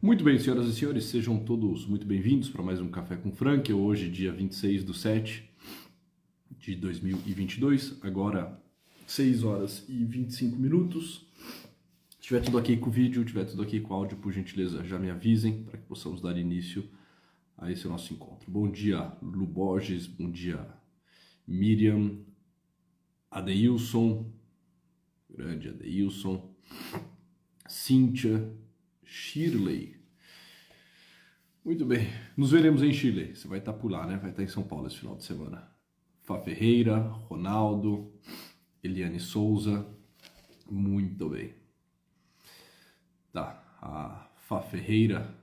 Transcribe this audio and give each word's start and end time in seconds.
Muito 0.00 0.22
bem, 0.22 0.38
senhoras 0.38 0.68
e 0.68 0.72
senhores, 0.72 1.06
sejam 1.06 1.36
todos 1.40 1.84
muito 1.84 2.06
bem-vindos 2.06 2.48
para 2.48 2.62
mais 2.62 2.80
um 2.80 2.88
Café 2.88 3.16
com 3.16 3.32
Frank. 3.32 3.72
Hoje, 3.72 4.08
dia 4.08 4.30
26 4.30 4.84
do 4.84 4.94
7 4.94 5.50
de 6.56 6.76
2022, 6.76 7.98
agora 8.00 8.62
6 9.08 9.42
horas 9.42 9.84
e 9.88 10.04
25 10.04 10.56
minutos. 10.56 11.26
Se 12.10 12.20
tiver 12.20 12.40
tudo 12.42 12.58
aqui 12.58 12.76
com 12.76 12.88
o 12.90 12.92
vídeo, 12.92 13.24
tiver 13.24 13.44
tudo 13.44 13.60
aqui 13.60 13.80
com 13.80 13.92
o 13.92 13.96
áudio, 13.96 14.16
por 14.18 14.30
gentileza, 14.30 14.84
já 14.84 15.00
me 15.00 15.10
avisem 15.10 15.64
para 15.64 15.76
que 15.76 15.84
possamos 15.84 16.20
dar 16.20 16.38
início 16.38 16.88
a 17.56 17.68
esse 17.72 17.88
nosso 17.88 18.14
encontro. 18.14 18.48
Bom 18.48 18.70
dia, 18.70 19.12
Lu 19.20 19.48
Borges, 19.48 20.06
bom 20.06 20.30
dia, 20.30 20.64
Miriam, 21.44 22.20
Adeilson, 23.28 24.30
grande 25.28 25.70
Adeilson, 25.70 26.54
Cíntia, 27.66 28.48
Shirley. 29.10 29.96
Muito 31.64 31.86
bem, 31.86 32.06
nos 32.36 32.50
veremos 32.50 32.82
em 32.82 32.92
Chile. 32.92 33.34
Você 33.34 33.48
vai 33.48 33.58
estar 33.58 33.72
por 33.72 33.90
lá, 33.90 34.06
né? 34.06 34.18
Vai 34.18 34.30
estar 34.30 34.42
em 34.42 34.48
São 34.48 34.62
Paulo 34.62 34.86
esse 34.86 34.98
final 34.98 35.16
de 35.16 35.24
semana. 35.24 35.66
Fá 36.24 36.38
Ferreira, 36.38 36.98
Ronaldo, 36.98 38.12
Eliane 38.82 39.18
Souza. 39.18 39.88
Muito 40.70 41.30
bem. 41.30 41.54
Tá, 43.32 43.64
a 43.80 44.30
Fá 44.46 44.60
Ferreira 44.60 45.34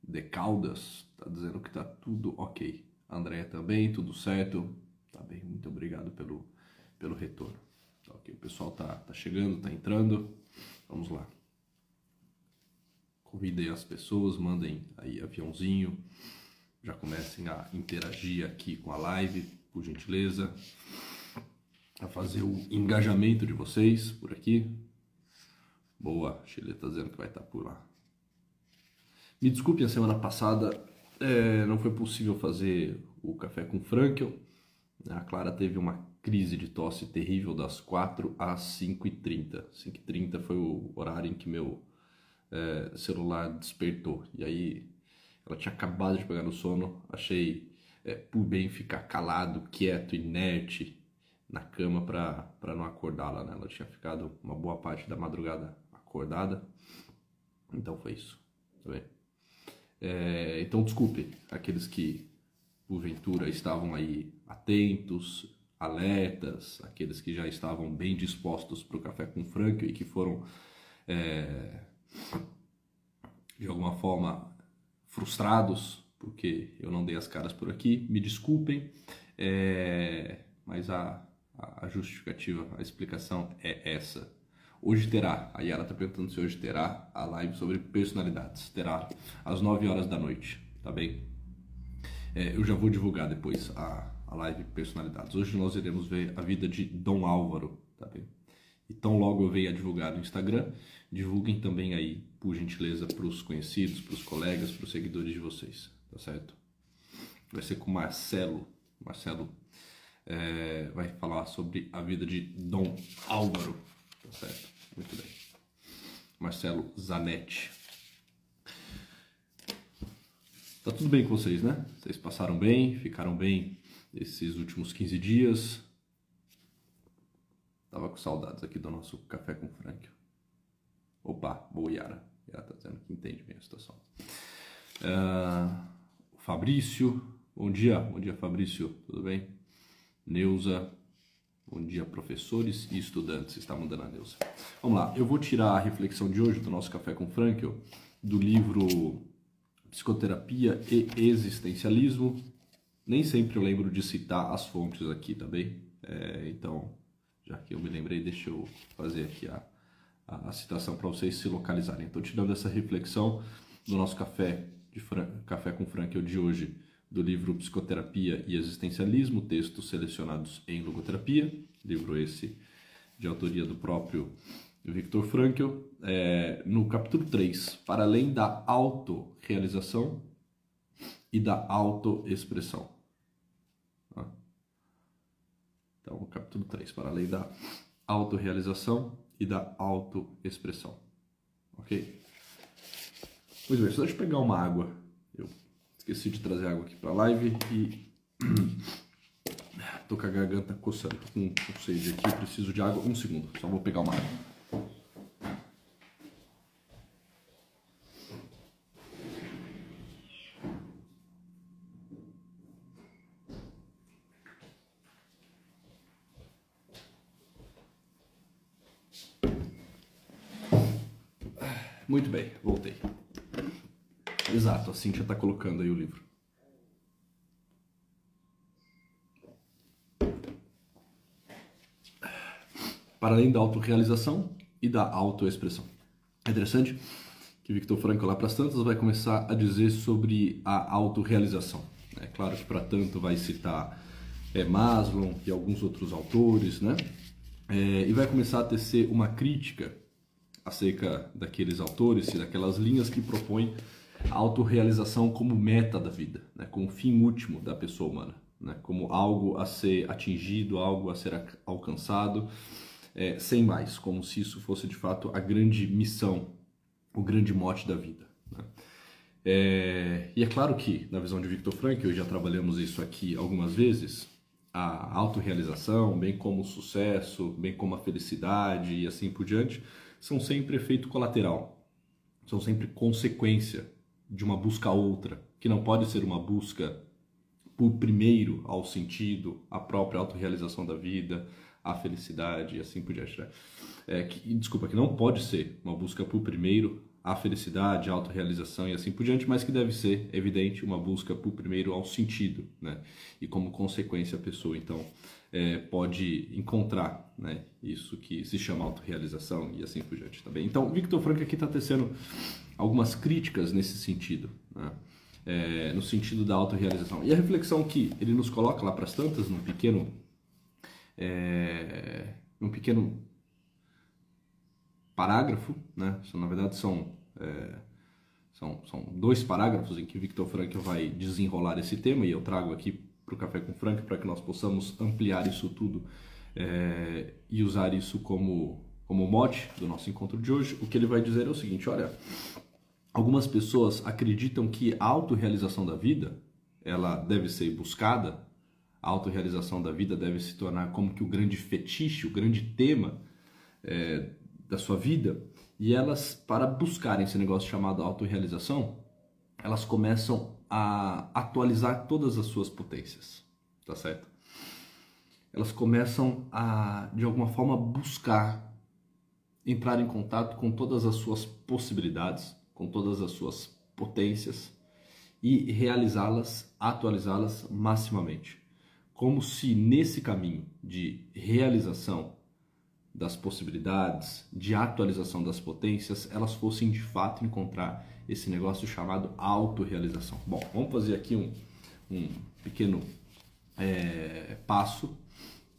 de 0.00 0.22
Caldas 0.22 1.04
tá 1.16 1.28
dizendo 1.28 1.58
que 1.58 1.70
tá 1.70 1.82
tudo 1.82 2.40
ok. 2.40 2.88
Andréia 3.10 3.44
também, 3.44 3.92
tudo 3.92 4.14
certo. 4.14 4.72
Tá 5.10 5.20
bem, 5.22 5.42
muito 5.42 5.68
obrigado 5.68 6.12
pelo, 6.12 6.46
pelo 7.00 7.16
retorno. 7.16 7.58
Tá 8.06 8.14
ok, 8.14 8.32
o 8.32 8.38
pessoal 8.38 8.70
tá, 8.70 8.94
tá 8.94 9.12
chegando, 9.12 9.60
tá 9.60 9.72
entrando. 9.72 10.38
Vamos 10.88 11.08
lá. 11.08 11.26
Convidem 13.30 13.68
as 13.68 13.84
pessoas, 13.84 14.38
mandem 14.38 14.86
aí 14.96 15.20
aviãozinho, 15.20 15.98
já 16.82 16.94
comecem 16.94 17.46
a 17.46 17.68
interagir 17.74 18.46
aqui 18.46 18.76
com 18.76 18.90
a 18.90 18.96
live, 18.96 19.42
por 19.70 19.84
gentileza, 19.84 20.54
a 22.00 22.08
fazer 22.08 22.42
o 22.42 22.56
engajamento 22.70 23.46
de 23.46 23.52
vocês 23.52 24.10
por 24.10 24.32
aqui. 24.32 24.74
Boa, 26.00 26.42
Chile 26.46 26.70
está 26.70 26.88
dizendo 26.88 27.10
que 27.10 27.18
vai 27.18 27.26
estar 27.28 27.42
por 27.42 27.66
lá. 27.66 27.86
Me 29.40 29.50
desculpe, 29.50 29.84
a 29.84 29.88
semana 29.88 30.18
passada 30.18 30.70
é, 31.20 31.66
não 31.66 31.78
foi 31.78 31.92
possível 31.92 32.38
fazer 32.38 32.98
o 33.22 33.34
café 33.34 33.62
com 33.62 33.78
Frankel. 33.80 34.32
A 35.10 35.20
Clara 35.20 35.52
teve 35.52 35.76
uma 35.78 36.08
crise 36.22 36.56
de 36.56 36.68
tosse 36.68 37.06
terrível 37.06 37.54
das 37.54 37.78
4 37.80 38.34
às 38.38 38.60
5h30. 38.80 39.64
5h30 39.72 40.40
foi 40.40 40.56
o 40.56 40.92
horário 40.96 41.30
em 41.30 41.34
que 41.34 41.48
meu 41.48 41.82
é, 42.50 42.96
celular 42.96 43.48
despertou. 43.50 44.24
E 44.36 44.44
aí 44.44 44.90
ela 45.46 45.56
tinha 45.56 45.72
acabado 45.72 46.18
de 46.18 46.24
pegar 46.24 46.42
no 46.42 46.52
sono, 46.52 47.02
achei 47.08 47.72
é, 48.04 48.14
por 48.14 48.44
bem 48.44 48.68
ficar 48.68 49.00
calado, 49.00 49.68
quieto, 49.70 50.14
inerte 50.14 50.98
na 51.48 51.60
cama 51.60 52.04
para 52.04 52.74
não 52.74 52.84
acordá-la. 52.84 53.44
Né? 53.44 53.52
Ela 53.52 53.68
tinha 53.68 53.86
ficado 53.86 54.32
uma 54.42 54.54
boa 54.54 54.76
parte 54.76 55.08
da 55.08 55.16
madrugada 55.16 55.76
acordada. 55.92 56.62
Então 57.72 57.96
foi 57.98 58.12
isso. 58.12 58.38
Tá 58.84 58.92
bem? 58.92 59.02
É, 60.00 60.60
então 60.60 60.82
desculpe 60.82 61.30
aqueles 61.50 61.86
que 61.86 62.28
porventura 62.86 63.48
estavam 63.48 63.94
aí 63.94 64.32
atentos, 64.46 65.54
alertas, 65.78 66.80
aqueles 66.84 67.20
que 67.20 67.34
já 67.34 67.46
estavam 67.46 67.90
bem 67.94 68.16
dispostos 68.16 68.82
para 68.82 68.96
o 68.96 69.00
café 69.00 69.26
com 69.26 69.44
Franco 69.44 69.84
e 69.84 69.92
que 69.92 70.04
foram 70.04 70.42
é, 71.06 71.80
de 73.58 73.66
alguma 73.66 73.92
forma 73.92 74.52
frustrados 75.06 76.08
porque 76.18 76.74
eu 76.80 76.90
não 76.90 77.04
dei 77.04 77.16
as 77.16 77.28
caras 77.28 77.52
por 77.52 77.70
aqui, 77.70 78.06
me 78.10 78.20
desculpem, 78.20 78.90
é, 79.36 80.40
mas 80.66 80.90
a, 80.90 81.24
a 81.56 81.88
justificativa, 81.88 82.66
a 82.76 82.82
explicação 82.82 83.54
é 83.62 83.94
essa. 83.94 84.30
Hoje 84.80 85.08
terá, 85.08 85.50
a 85.54 85.62
Yara 85.62 85.82
está 85.82 85.94
perguntando 85.94 86.30
se 86.30 86.40
hoje 86.40 86.56
terá 86.56 87.10
a 87.14 87.24
live 87.24 87.56
sobre 87.56 87.78
personalidades, 87.78 88.68
terá 88.70 89.08
às 89.44 89.60
9 89.60 89.88
horas 89.88 90.06
da 90.06 90.18
noite, 90.18 90.60
tá 90.82 90.92
bem? 90.92 91.26
É, 92.34 92.54
eu 92.54 92.64
já 92.64 92.74
vou 92.74 92.90
divulgar 92.90 93.28
depois 93.28 93.72
a, 93.76 94.12
a 94.26 94.34
live 94.36 94.62
personalidades. 94.64 95.34
Hoje 95.34 95.56
nós 95.56 95.74
iremos 95.74 96.06
ver 96.06 96.32
a 96.36 96.42
vida 96.42 96.68
de 96.68 96.84
Dom 96.84 97.26
Álvaro, 97.26 97.80
tá 97.96 98.06
bem? 98.06 98.28
Então 98.88 99.18
logo 99.18 99.44
eu 99.44 99.50
venho 99.50 99.70
a 99.70 99.72
divulgar 99.72 100.12
no 100.12 100.20
Instagram, 100.20 100.72
divulguem 101.12 101.60
também 101.60 101.94
aí, 101.94 102.22
por 102.40 102.54
gentileza, 102.54 103.06
para 103.06 103.26
os 103.26 103.42
conhecidos, 103.42 104.00
para 104.00 104.14
os 104.14 104.22
colegas, 104.22 104.70
para 104.70 104.84
os 104.84 104.90
seguidores 104.90 105.32
de 105.32 105.38
vocês, 105.38 105.90
tá 106.10 106.18
certo? 106.18 106.54
Vai 107.52 107.62
ser 107.62 107.76
com 107.76 107.90
Marcelo. 107.90 108.66
Marcelo 109.04 109.48
é, 110.26 110.90
vai 110.94 111.08
falar 111.08 111.46
sobre 111.46 111.88
a 111.92 112.02
vida 112.02 112.24
de 112.24 112.40
Dom 112.40 112.96
Álvaro, 113.26 113.76
tá 114.22 114.32
certo? 114.32 114.68
Muito 114.96 115.14
bem. 115.16 115.26
Marcelo 116.38 116.92
Zanetti. 116.98 117.70
Tá 120.84 120.92
tudo 120.92 121.08
bem 121.08 121.22
com 121.22 121.30
vocês, 121.36 121.62
né? 121.62 121.84
Vocês 121.98 122.16
passaram 122.16 122.58
bem, 122.58 122.98
ficaram 122.98 123.36
bem 123.36 123.76
esses 124.14 124.56
últimos 124.56 124.92
15 124.92 125.18
dias, 125.18 125.80
Tava 127.98 128.10
com 128.10 128.16
saudades 128.16 128.62
aqui 128.62 128.78
do 128.78 128.92
nosso 128.92 129.18
café 129.26 129.54
com 129.54 129.66
Frank. 129.70 130.08
Opa, 131.24 131.68
boa 131.72 131.90
Yara. 131.90 132.22
Yara 132.48 132.62
tá 132.62 132.74
dizendo 132.76 133.00
que 133.04 133.12
entende 133.12 133.42
bem 133.42 133.56
a 133.56 133.60
situação. 133.60 133.96
Uh, 135.00 135.84
Fabrício, 136.36 137.20
bom 137.56 137.68
dia. 137.68 137.98
Bom 137.98 138.20
dia, 138.20 138.34
Fabrício. 138.34 138.90
Tudo 139.04 139.24
bem? 139.24 139.48
Neuza, 140.24 140.94
bom 141.66 141.84
dia, 141.84 142.04
professores 142.04 142.88
e 142.92 142.98
estudantes. 142.98 143.56
Está 143.56 143.74
mandando 143.74 144.04
a 144.04 144.08
Neuza. 144.08 144.36
Vamos 144.80 144.96
lá, 144.96 145.12
eu 145.16 145.26
vou 145.26 145.36
tirar 145.36 145.72
a 145.72 145.80
reflexão 145.80 146.30
de 146.30 146.40
hoje 146.40 146.60
do 146.60 146.70
nosso 146.70 146.92
café 146.92 147.12
com 147.12 147.26
Frankel 147.26 147.74
do 148.22 148.38
livro 148.38 149.26
Psicoterapia 149.90 150.80
e 150.88 151.08
Existencialismo. 151.16 152.36
Nem 153.04 153.24
sempre 153.24 153.56
eu 153.56 153.62
lembro 153.62 153.90
de 153.90 154.04
citar 154.04 154.52
as 154.52 154.66
fontes 154.66 155.04
aqui, 155.10 155.34
tá 155.34 155.48
bem? 155.48 155.82
É, 156.00 156.48
então, 156.48 156.96
já 157.48 157.56
que 157.56 157.74
eu 157.74 157.80
me 157.80 157.88
lembrei, 157.88 158.20
deixa 158.20 158.50
eu 158.50 158.68
fazer 158.94 159.24
aqui 159.24 159.48
a, 159.48 159.62
a, 160.26 160.48
a 160.50 160.52
citação 160.52 160.96
para 160.96 161.08
vocês 161.08 161.36
se 161.36 161.48
localizarem. 161.48 162.06
Então, 162.06 162.20
te 162.20 162.36
dando 162.36 162.52
essa 162.52 162.68
reflexão 162.68 163.42
do 163.86 163.96
nosso 163.96 164.14
café, 164.14 164.66
de 164.92 165.00
Fran, 165.00 165.26
café 165.46 165.72
com 165.72 165.86
Frankel 165.86 166.20
de 166.20 166.38
hoje, 166.38 166.74
do 167.10 167.22
livro 167.22 167.54
Psicoterapia 167.54 168.44
e 168.46 168.54
Existencialismo, 168.54 169.40
textos 169.40 169.88
selecionados 169.88 170.62
em 170.68 170.82
logoterapia, 170.82 171.50
livro 171.82 172.18
esse 172.18 172.54
de 173.18 173.26
autoria 173.26 173.64
do 173.64 173.74
próprio 173.74 174.30
Viktor 174.84 175.24
Frankl, 175.24 175.70
é, 176.02 176.62
no 176.66 176.86
capítulo 176.86 177.24
3, 177.24 177.76
para 177.86 178.02
além 178.02 178.32
da 178.32 178.62
autorrealização 178.66 180.22
e 181.32 181.40
da 181.40 181.66
autoexpressão. 181.68 182.97
Então, 186.08 186.24
capítulo 186.24 186.64
3, 186.64 186.90
para 186.92 187.10
além 187.10 187.26
da 187.26 187.46
autorrealização 188.06 189.18
e 189.38 189.44
da 189.44 189.74
autoexpressão. 189.76 190.98
Ok? 191.76 192.22
Muito 193.68 193.82
bem, 193.82 193.92
só 193.92 194.00
deixa 194.00 194.14
eu 194.14 194.18
pegar 194.18 194.38
uma 194.38 194.58
água. 194.58 194.88
Eu 195.36 195.46
esqueci 195.98 196.30
de 196.30 196.40
trazer 196.40 196.66
água 196.66 196.86
aqui 196.86 196.96
para 196.96 197.10
a 197.10 197.12
live 197.12 197.54
e 197.70 198.08
tô 200.08 200.16
com 200.16 200.26
a 200.26 200.30
garganta 200.30 200.72
coçando, 200.72 201.16
tô 201.16 201.30
com, 201.30 201.50
com 201.50 201.78
sede 201.78 202.14
aqui, 202.14 202.36
preciso 202.38 202.72
de 202.72 202.80
água. 202.80 203.02
Um 203.02 203.14
segundo, 203.14 203.46
só 203.60 203.68
vou 203.68 203.80
pegar 203.80 204.00
uma 204.00 204.14
água. 204.14 204.48
Muito 222.08 222.30
bem, 222.30 222.52
voltei. 222.64 222.96
Cintia 224.98 225.22
está 225.22 225.34
colocando 225.34 225.82
aí 225.82 225.90
o 225.90 225.94
livro. 225.94 226.22
Para 233.20 233.34
além 233.34 233.50
da 233.50 233.58
autorrealização 233.58 234.50
e 234.80 234.88
da 234.88 235.08
autoexpressão. 235.10 235.84
É 236.44 236.50
interessante 236.50 236.98
que 237.64 237.72
Victor 237.72 237.98
Frankl 237.98 238.26
lá 238.26 238.36
para 238.36 238.46
as 238.46 238.54
tantas 238.54 238.82
vai 238.82 238.96
começar 238.96 239.50
a 239.50 239.54
dizer 239.54 239.90
sobre 239.90 240.62
a 240.64 240.92
autorrealização. 240.92 241.84
É 242.20 242.26
claro 242.26 242.56
que 242.56 242.64
para 242.64 242.80
tanto 242.80 243.20
vai 243.20 243.36
citar 243.36 244.02
é, 244.54 244.64
Maslow 244.64 245.38
e 245.46 245.50
alguns 245.50 245.82
outros 245.82 246.12
autores, 246.12 246.80
né? 246.80 246.96
É, 247.68 248.08
e 248.08 248.12
vai 248.12 248.26
começar 248.26 248.60
a 248.60 248.64
tecer 248.64 249.10
uma 249.10 249.28
crítica 249.28 249.94
acerca 250.64 251.30
daqueles 251.34 251.80
autores 251.80 252.28
e 252.28 252.38
daquelas 252.38 252.76
linhas 252.76 253.10
que 253.10 253.20
propõem 253.20 253.74
a 254.30 254.34
autorrealização 254.34 255.30
como 255.30 255.54
meta 255.54 255.98
da 255.98 256.10
vida, 256.10 256.42
né, 256.54 256.66
como 256.66 256.88
fim 256.88 257.22
último 257.22 257.60
da 257.60 257.74
pessoa 257.74 258.10
humana, 258.10 258.34
né, 258.60 258.76
como 258.82 259.12
algo 259.12 259.58
a 259.58 259.64
ser 259.64 260.10
atingido, 260.10 260.78
algo 260.78 261.10
a 261.10 261.14
ser 261.14 261.40
alcançado, 261.64 262.48
é, 263.14 263.38
sem 263.38 263.62
mais, 263.62 263.98
como 263.98 264.22
se 264.22 264.40
isso 264.40 264.60
fosse 264.60 264.86
de 264.86 264.96
fato 264.96 265.30
a 265.34 265.40
grande 265.40 265.86
missão, 265.86 266.48
o 267.14 267.22
grande 267.22 267.52
mote 267.54 267.86
da 267.86 267.94
vida. 267.94 268.26
Né. 268.50 268.64
É, 269.44 270.30
e 270.36 270.42
é 270.42 270.46
claro 270.46 270.76
que, 270.76 271.08
na 271.10 271.18
visão 271.18 271.40
de 271.40 271.48
Victor 271.48 271.72
Frankl, 271.72 272.10
já 272.12 272.24
trabalhamos 272.24 272.78
isso 272.78 273.00
aqui 273.00 273.34
algumas 273.34 273.74
vezes, 273.74 274.28
a 274.72 275.16
autorrealização, 275.16 276.18
bem 276.18 276.36
como 276.36 276.62
o 276.62 276.64
sucesso, 276.64 277.50
bem 277.52 277.74
como 277.74 277.94
a 277.94 277.98
felicidade 277.98 278.94
e 278.94 279.06
assim 279.06 279.30
por 279.30 279.44
diante, 279.44 279.82
são 280.20 280.38
sempre 280.38 280.76
efeito 280.76 281.08
colateral, 281.08 281.88
são 282.46 282.60
sempre 282.60 282.86
consequência 282.88 283.90
de 284.30 284.44
uma 284.44 284.56
busca 284.56 284.88
a 284.88 284.92
outra, 284.92 285.42
que 285.60 285.68
não 285.68 285.82
pode 285.82 286.06
ser 286.06 286.24
uma 286.24 286.38
busca 286.38 287.00
por 287.76 287.92
primeiro 287.92 288.62
ao 288.64 288.84
sentido, 288.84 289.60
a 289.70 289.78
própria 289.78 290.18
autorrealização 290.18 290.84
da 290.84 290.94
vida, 290.94 291.46
a 291.82 291.94
felicidade 291.94 292.76
e 292.76 292.80
assim 292.80 293.00
por 293.00 293.14
diante. 293.14 293.40
Né? 293.40 293.48
É, 294.06 294.22
que, 294.24 294.52
desculpa, 294.54 294.88
que 294.88 294.96
não 294.96 295.14
pode 295.14 295.42
ser 295.42 295.78
uma 295.84 295.94
busca 295.94 296.24
por 296.24 296.40
primeiro 296.40 297.02
a 297.22 297.36
felicidade, 297.36 298.08
a 298.08 298.12
autorrealização 298.14 298.88
e 298.88 298.94
assim 298.94 299.12
por 299.12 299.24
diante, 299.24 299.46
mas 299.48 299.62
que 299.62 299.70
deve 299.70 299.92
ser, 299.92 300.28
evidente, 300.32 300.84
uma 300.84 300.98
busca 300.98 301.34
por 301.34 301.52
primeiro 301.52 301.92
ao 301.92 302.04
sentido, 302.04 302.66
né? 302.80 302.98
E 303.40 303.46
como 303.46 303.70
consequência 303.70 304.38
a 304.38 304.40
pessoa, 304.40 304.76
então, 304.78 305.04
é, 305.52 305.78
pode 305.78 306.48
encontrar, 306.52 307.32
né? 307.38 307.64
Isso 307.82 308.16
que 308.16 308.44
se 308.44 308.58
chama 308.58 308.84
autorrealização 308.84 309.72
e 309.74 309.82
assim 309.82 310.02
por 310.02 310.16
diante 310.16 310.42
também. 310.42 310.66
Então, 310.66 310.88
Victor 310.90 311.22
Frankl 311.22 311.42
aqui 311.42 311.54
está 311.54 311.66
tecendo 311.66 312.12
algumas 312.76 313.14
críticas 313.14 313.72
nesse 313.72 313.96
sentido, 313.98 314.50
né? 314.74 314.92
É, 315.46 315.92
no 315.94 316.02
sentido 316.02 316.44
da 316.44 316.54
autorrealização. 316.54 317.24
E 317.24 317.32
a 317.32 317.36
reflexão 317.36 317.82
que 317.82 318.12
ele 318.20 318.34
nos 318.34 318.50
coloca 318.50 318.84
lá 318.84 318.92
para 318.92 319.04
as 319.04 319.14
tantas, 319.14 319.48
num 319.48 319.60
pequeno, 319.60 320.12
é, 321.16 322.34
num 322.60 322.68
pequeno 322.68 323.18
parágrafo, 325.16 325.74
né? 325.96 326.20
na 326.34 326.46
verdade 326.46 326.76
são, 326.76 327.16
é, 327.40 327.74
são, 328.52 328.82
são 328.86 329.02
dois 329.10 329.42
parágrafos 329.42 329.98
em 329.98 330.04
que 330.04 330.18
Victor 330.18 330.46
Frankl 330.46 330.80
vai 330.80 331.08
desenrolar 331.08 331.78
esse 331.78 331.96
tema 331.96 332.26
e 332.26 332.30
eu 332.30 332.42
trago 332.42 332.72
aqui 332.72 333.07
para 333.28 333.34
o 333.34 333.38
Café 333.38 333.60
com 333.60 333.74
Frank 333.74 334.02
para 334.02 334.16
que 334.16 334.26
nós 334.26 334.40
possamos 334.40 334.98
ampliar 334.98 335.46
isso 335.46 335.68
tudo 335.68 336.02
é, 336.56 337.34
e 337.50 337.62
usar 337.62 337.92
isso 337.92 338.18
como, 338.20 338.82
como 339.06 339.26
mote 339.26 339.68
do 339.78 339.86
nosso 339.86 340.08
encontro 340.08 340.38
de 340.38 340.50
hoje. 340.50 340.78
O 340.80 340.86
que 340.86 340.96
ele 340.96 341.06
vai 341.06 341.20
dizer 341.20 341.46
é 341.46 341.50
o 341.50 341.54
seguinte, 341.54 341.88
olha, 341.88 342.10
algumas 343.12 343.46
pessoas 343.46 344.04
acreditam 344.06 344.66
que 344.66 344.96
a 344.98 345.04
autorrealização 345.04 345.84
da 345.84 345.94
vida 345.94 346.38
ela 346.82 347.16
deve 347.16 347.48
ser 347.48 347.70
buscada, 347.74 348.46
a 349.02 349.10
autorrealização 349.10 349.82
da 349.82 349.92
vida 349.92 350.16
deve 350.16 350.40
se 350.40 350.56
tornar 350.56 350.90
como 350.92 351.12
que 351.12 351.22
o 351.22 351.26
grande 351.26 351.56
fetiche, 351.56 352.26
o 352.26 352.30
grande 352.30 352.62
tema 352.62 353.20
é, 353.84 354.30
da 354.68 354.78
sua 354.78 354.96
vida 354.96 355.40
e 355.78 355.94
elas, 355.94 356.34
para 356.34 356.66
buscarem 356.66 357.24
esse 357.24 357.38
negócio 357.38 357.70
chamado 357.70 358.02
autorrealização, 358.02 358.96
elas 359.62 359.84
começam 359.84 360.57
a 360.70 361.28
atualizar 361.34 362.06
todas 362.06 362.38
as 362.38 362.46
suas 362.46 362.68
potências, 362.68 363.44
tá 363.86 363.94
certo? 363.94 364.26
Elas 365.52 365.72
começam 365.72 366.46
a, 366.52 367.08
de 367.14 367.24
alguma 367.24 367.48
forma, 367.48 367.76
buscar 367.76 368.68
entrar 369.64 370.00
em 370.00 370.06
contato 370.06 370.56
com 370.56 370.70
todas 370.70 371.04
as 371.04 371.16
suas 371.16 371.44
possibilidades, 371.44 372.56
com 372.74 372.86
todas 372.86 373.20
as 373.20 373.32
suas 373.32 373.76
potências 373.96 374.72
e 375.42 375.70
realizá-las, 375.72 376.74
atualizá-las 376.78 377.66
maximamente. 377.70 378.58
Como 379.12 379.42
se 379.42 379.74
nesse 379.74 380.20
caminho 380.20 380.66
de 380.82 381.28
realização 381.34 382.36
das 383.14 383.34
possibilidades, 383.34 384.48
de 384.52 384.74
atualização 384.74 385.42
das 385.42 385.58
potências, 385.58 386.30
elas 386.30 386.54
fossem 386.54 386.90
de 386.90 387.00
fato 387.00 387.44
encontrar 387.44 388.06
esse 388.28 388.50
negócio 388.50 388.86
chamado 388.86 389.30
autorrealização. 389.38 390.38
Bom, 390.46 390.60
vamos 390.74 390.92
fazer 390.92 391.14
aqui 391.14 391.34
um, 391.34 391.50
um 392.10 392.28
pequeno 392.62 393.00
é, 393.76 394.56
passo 394.66 395.16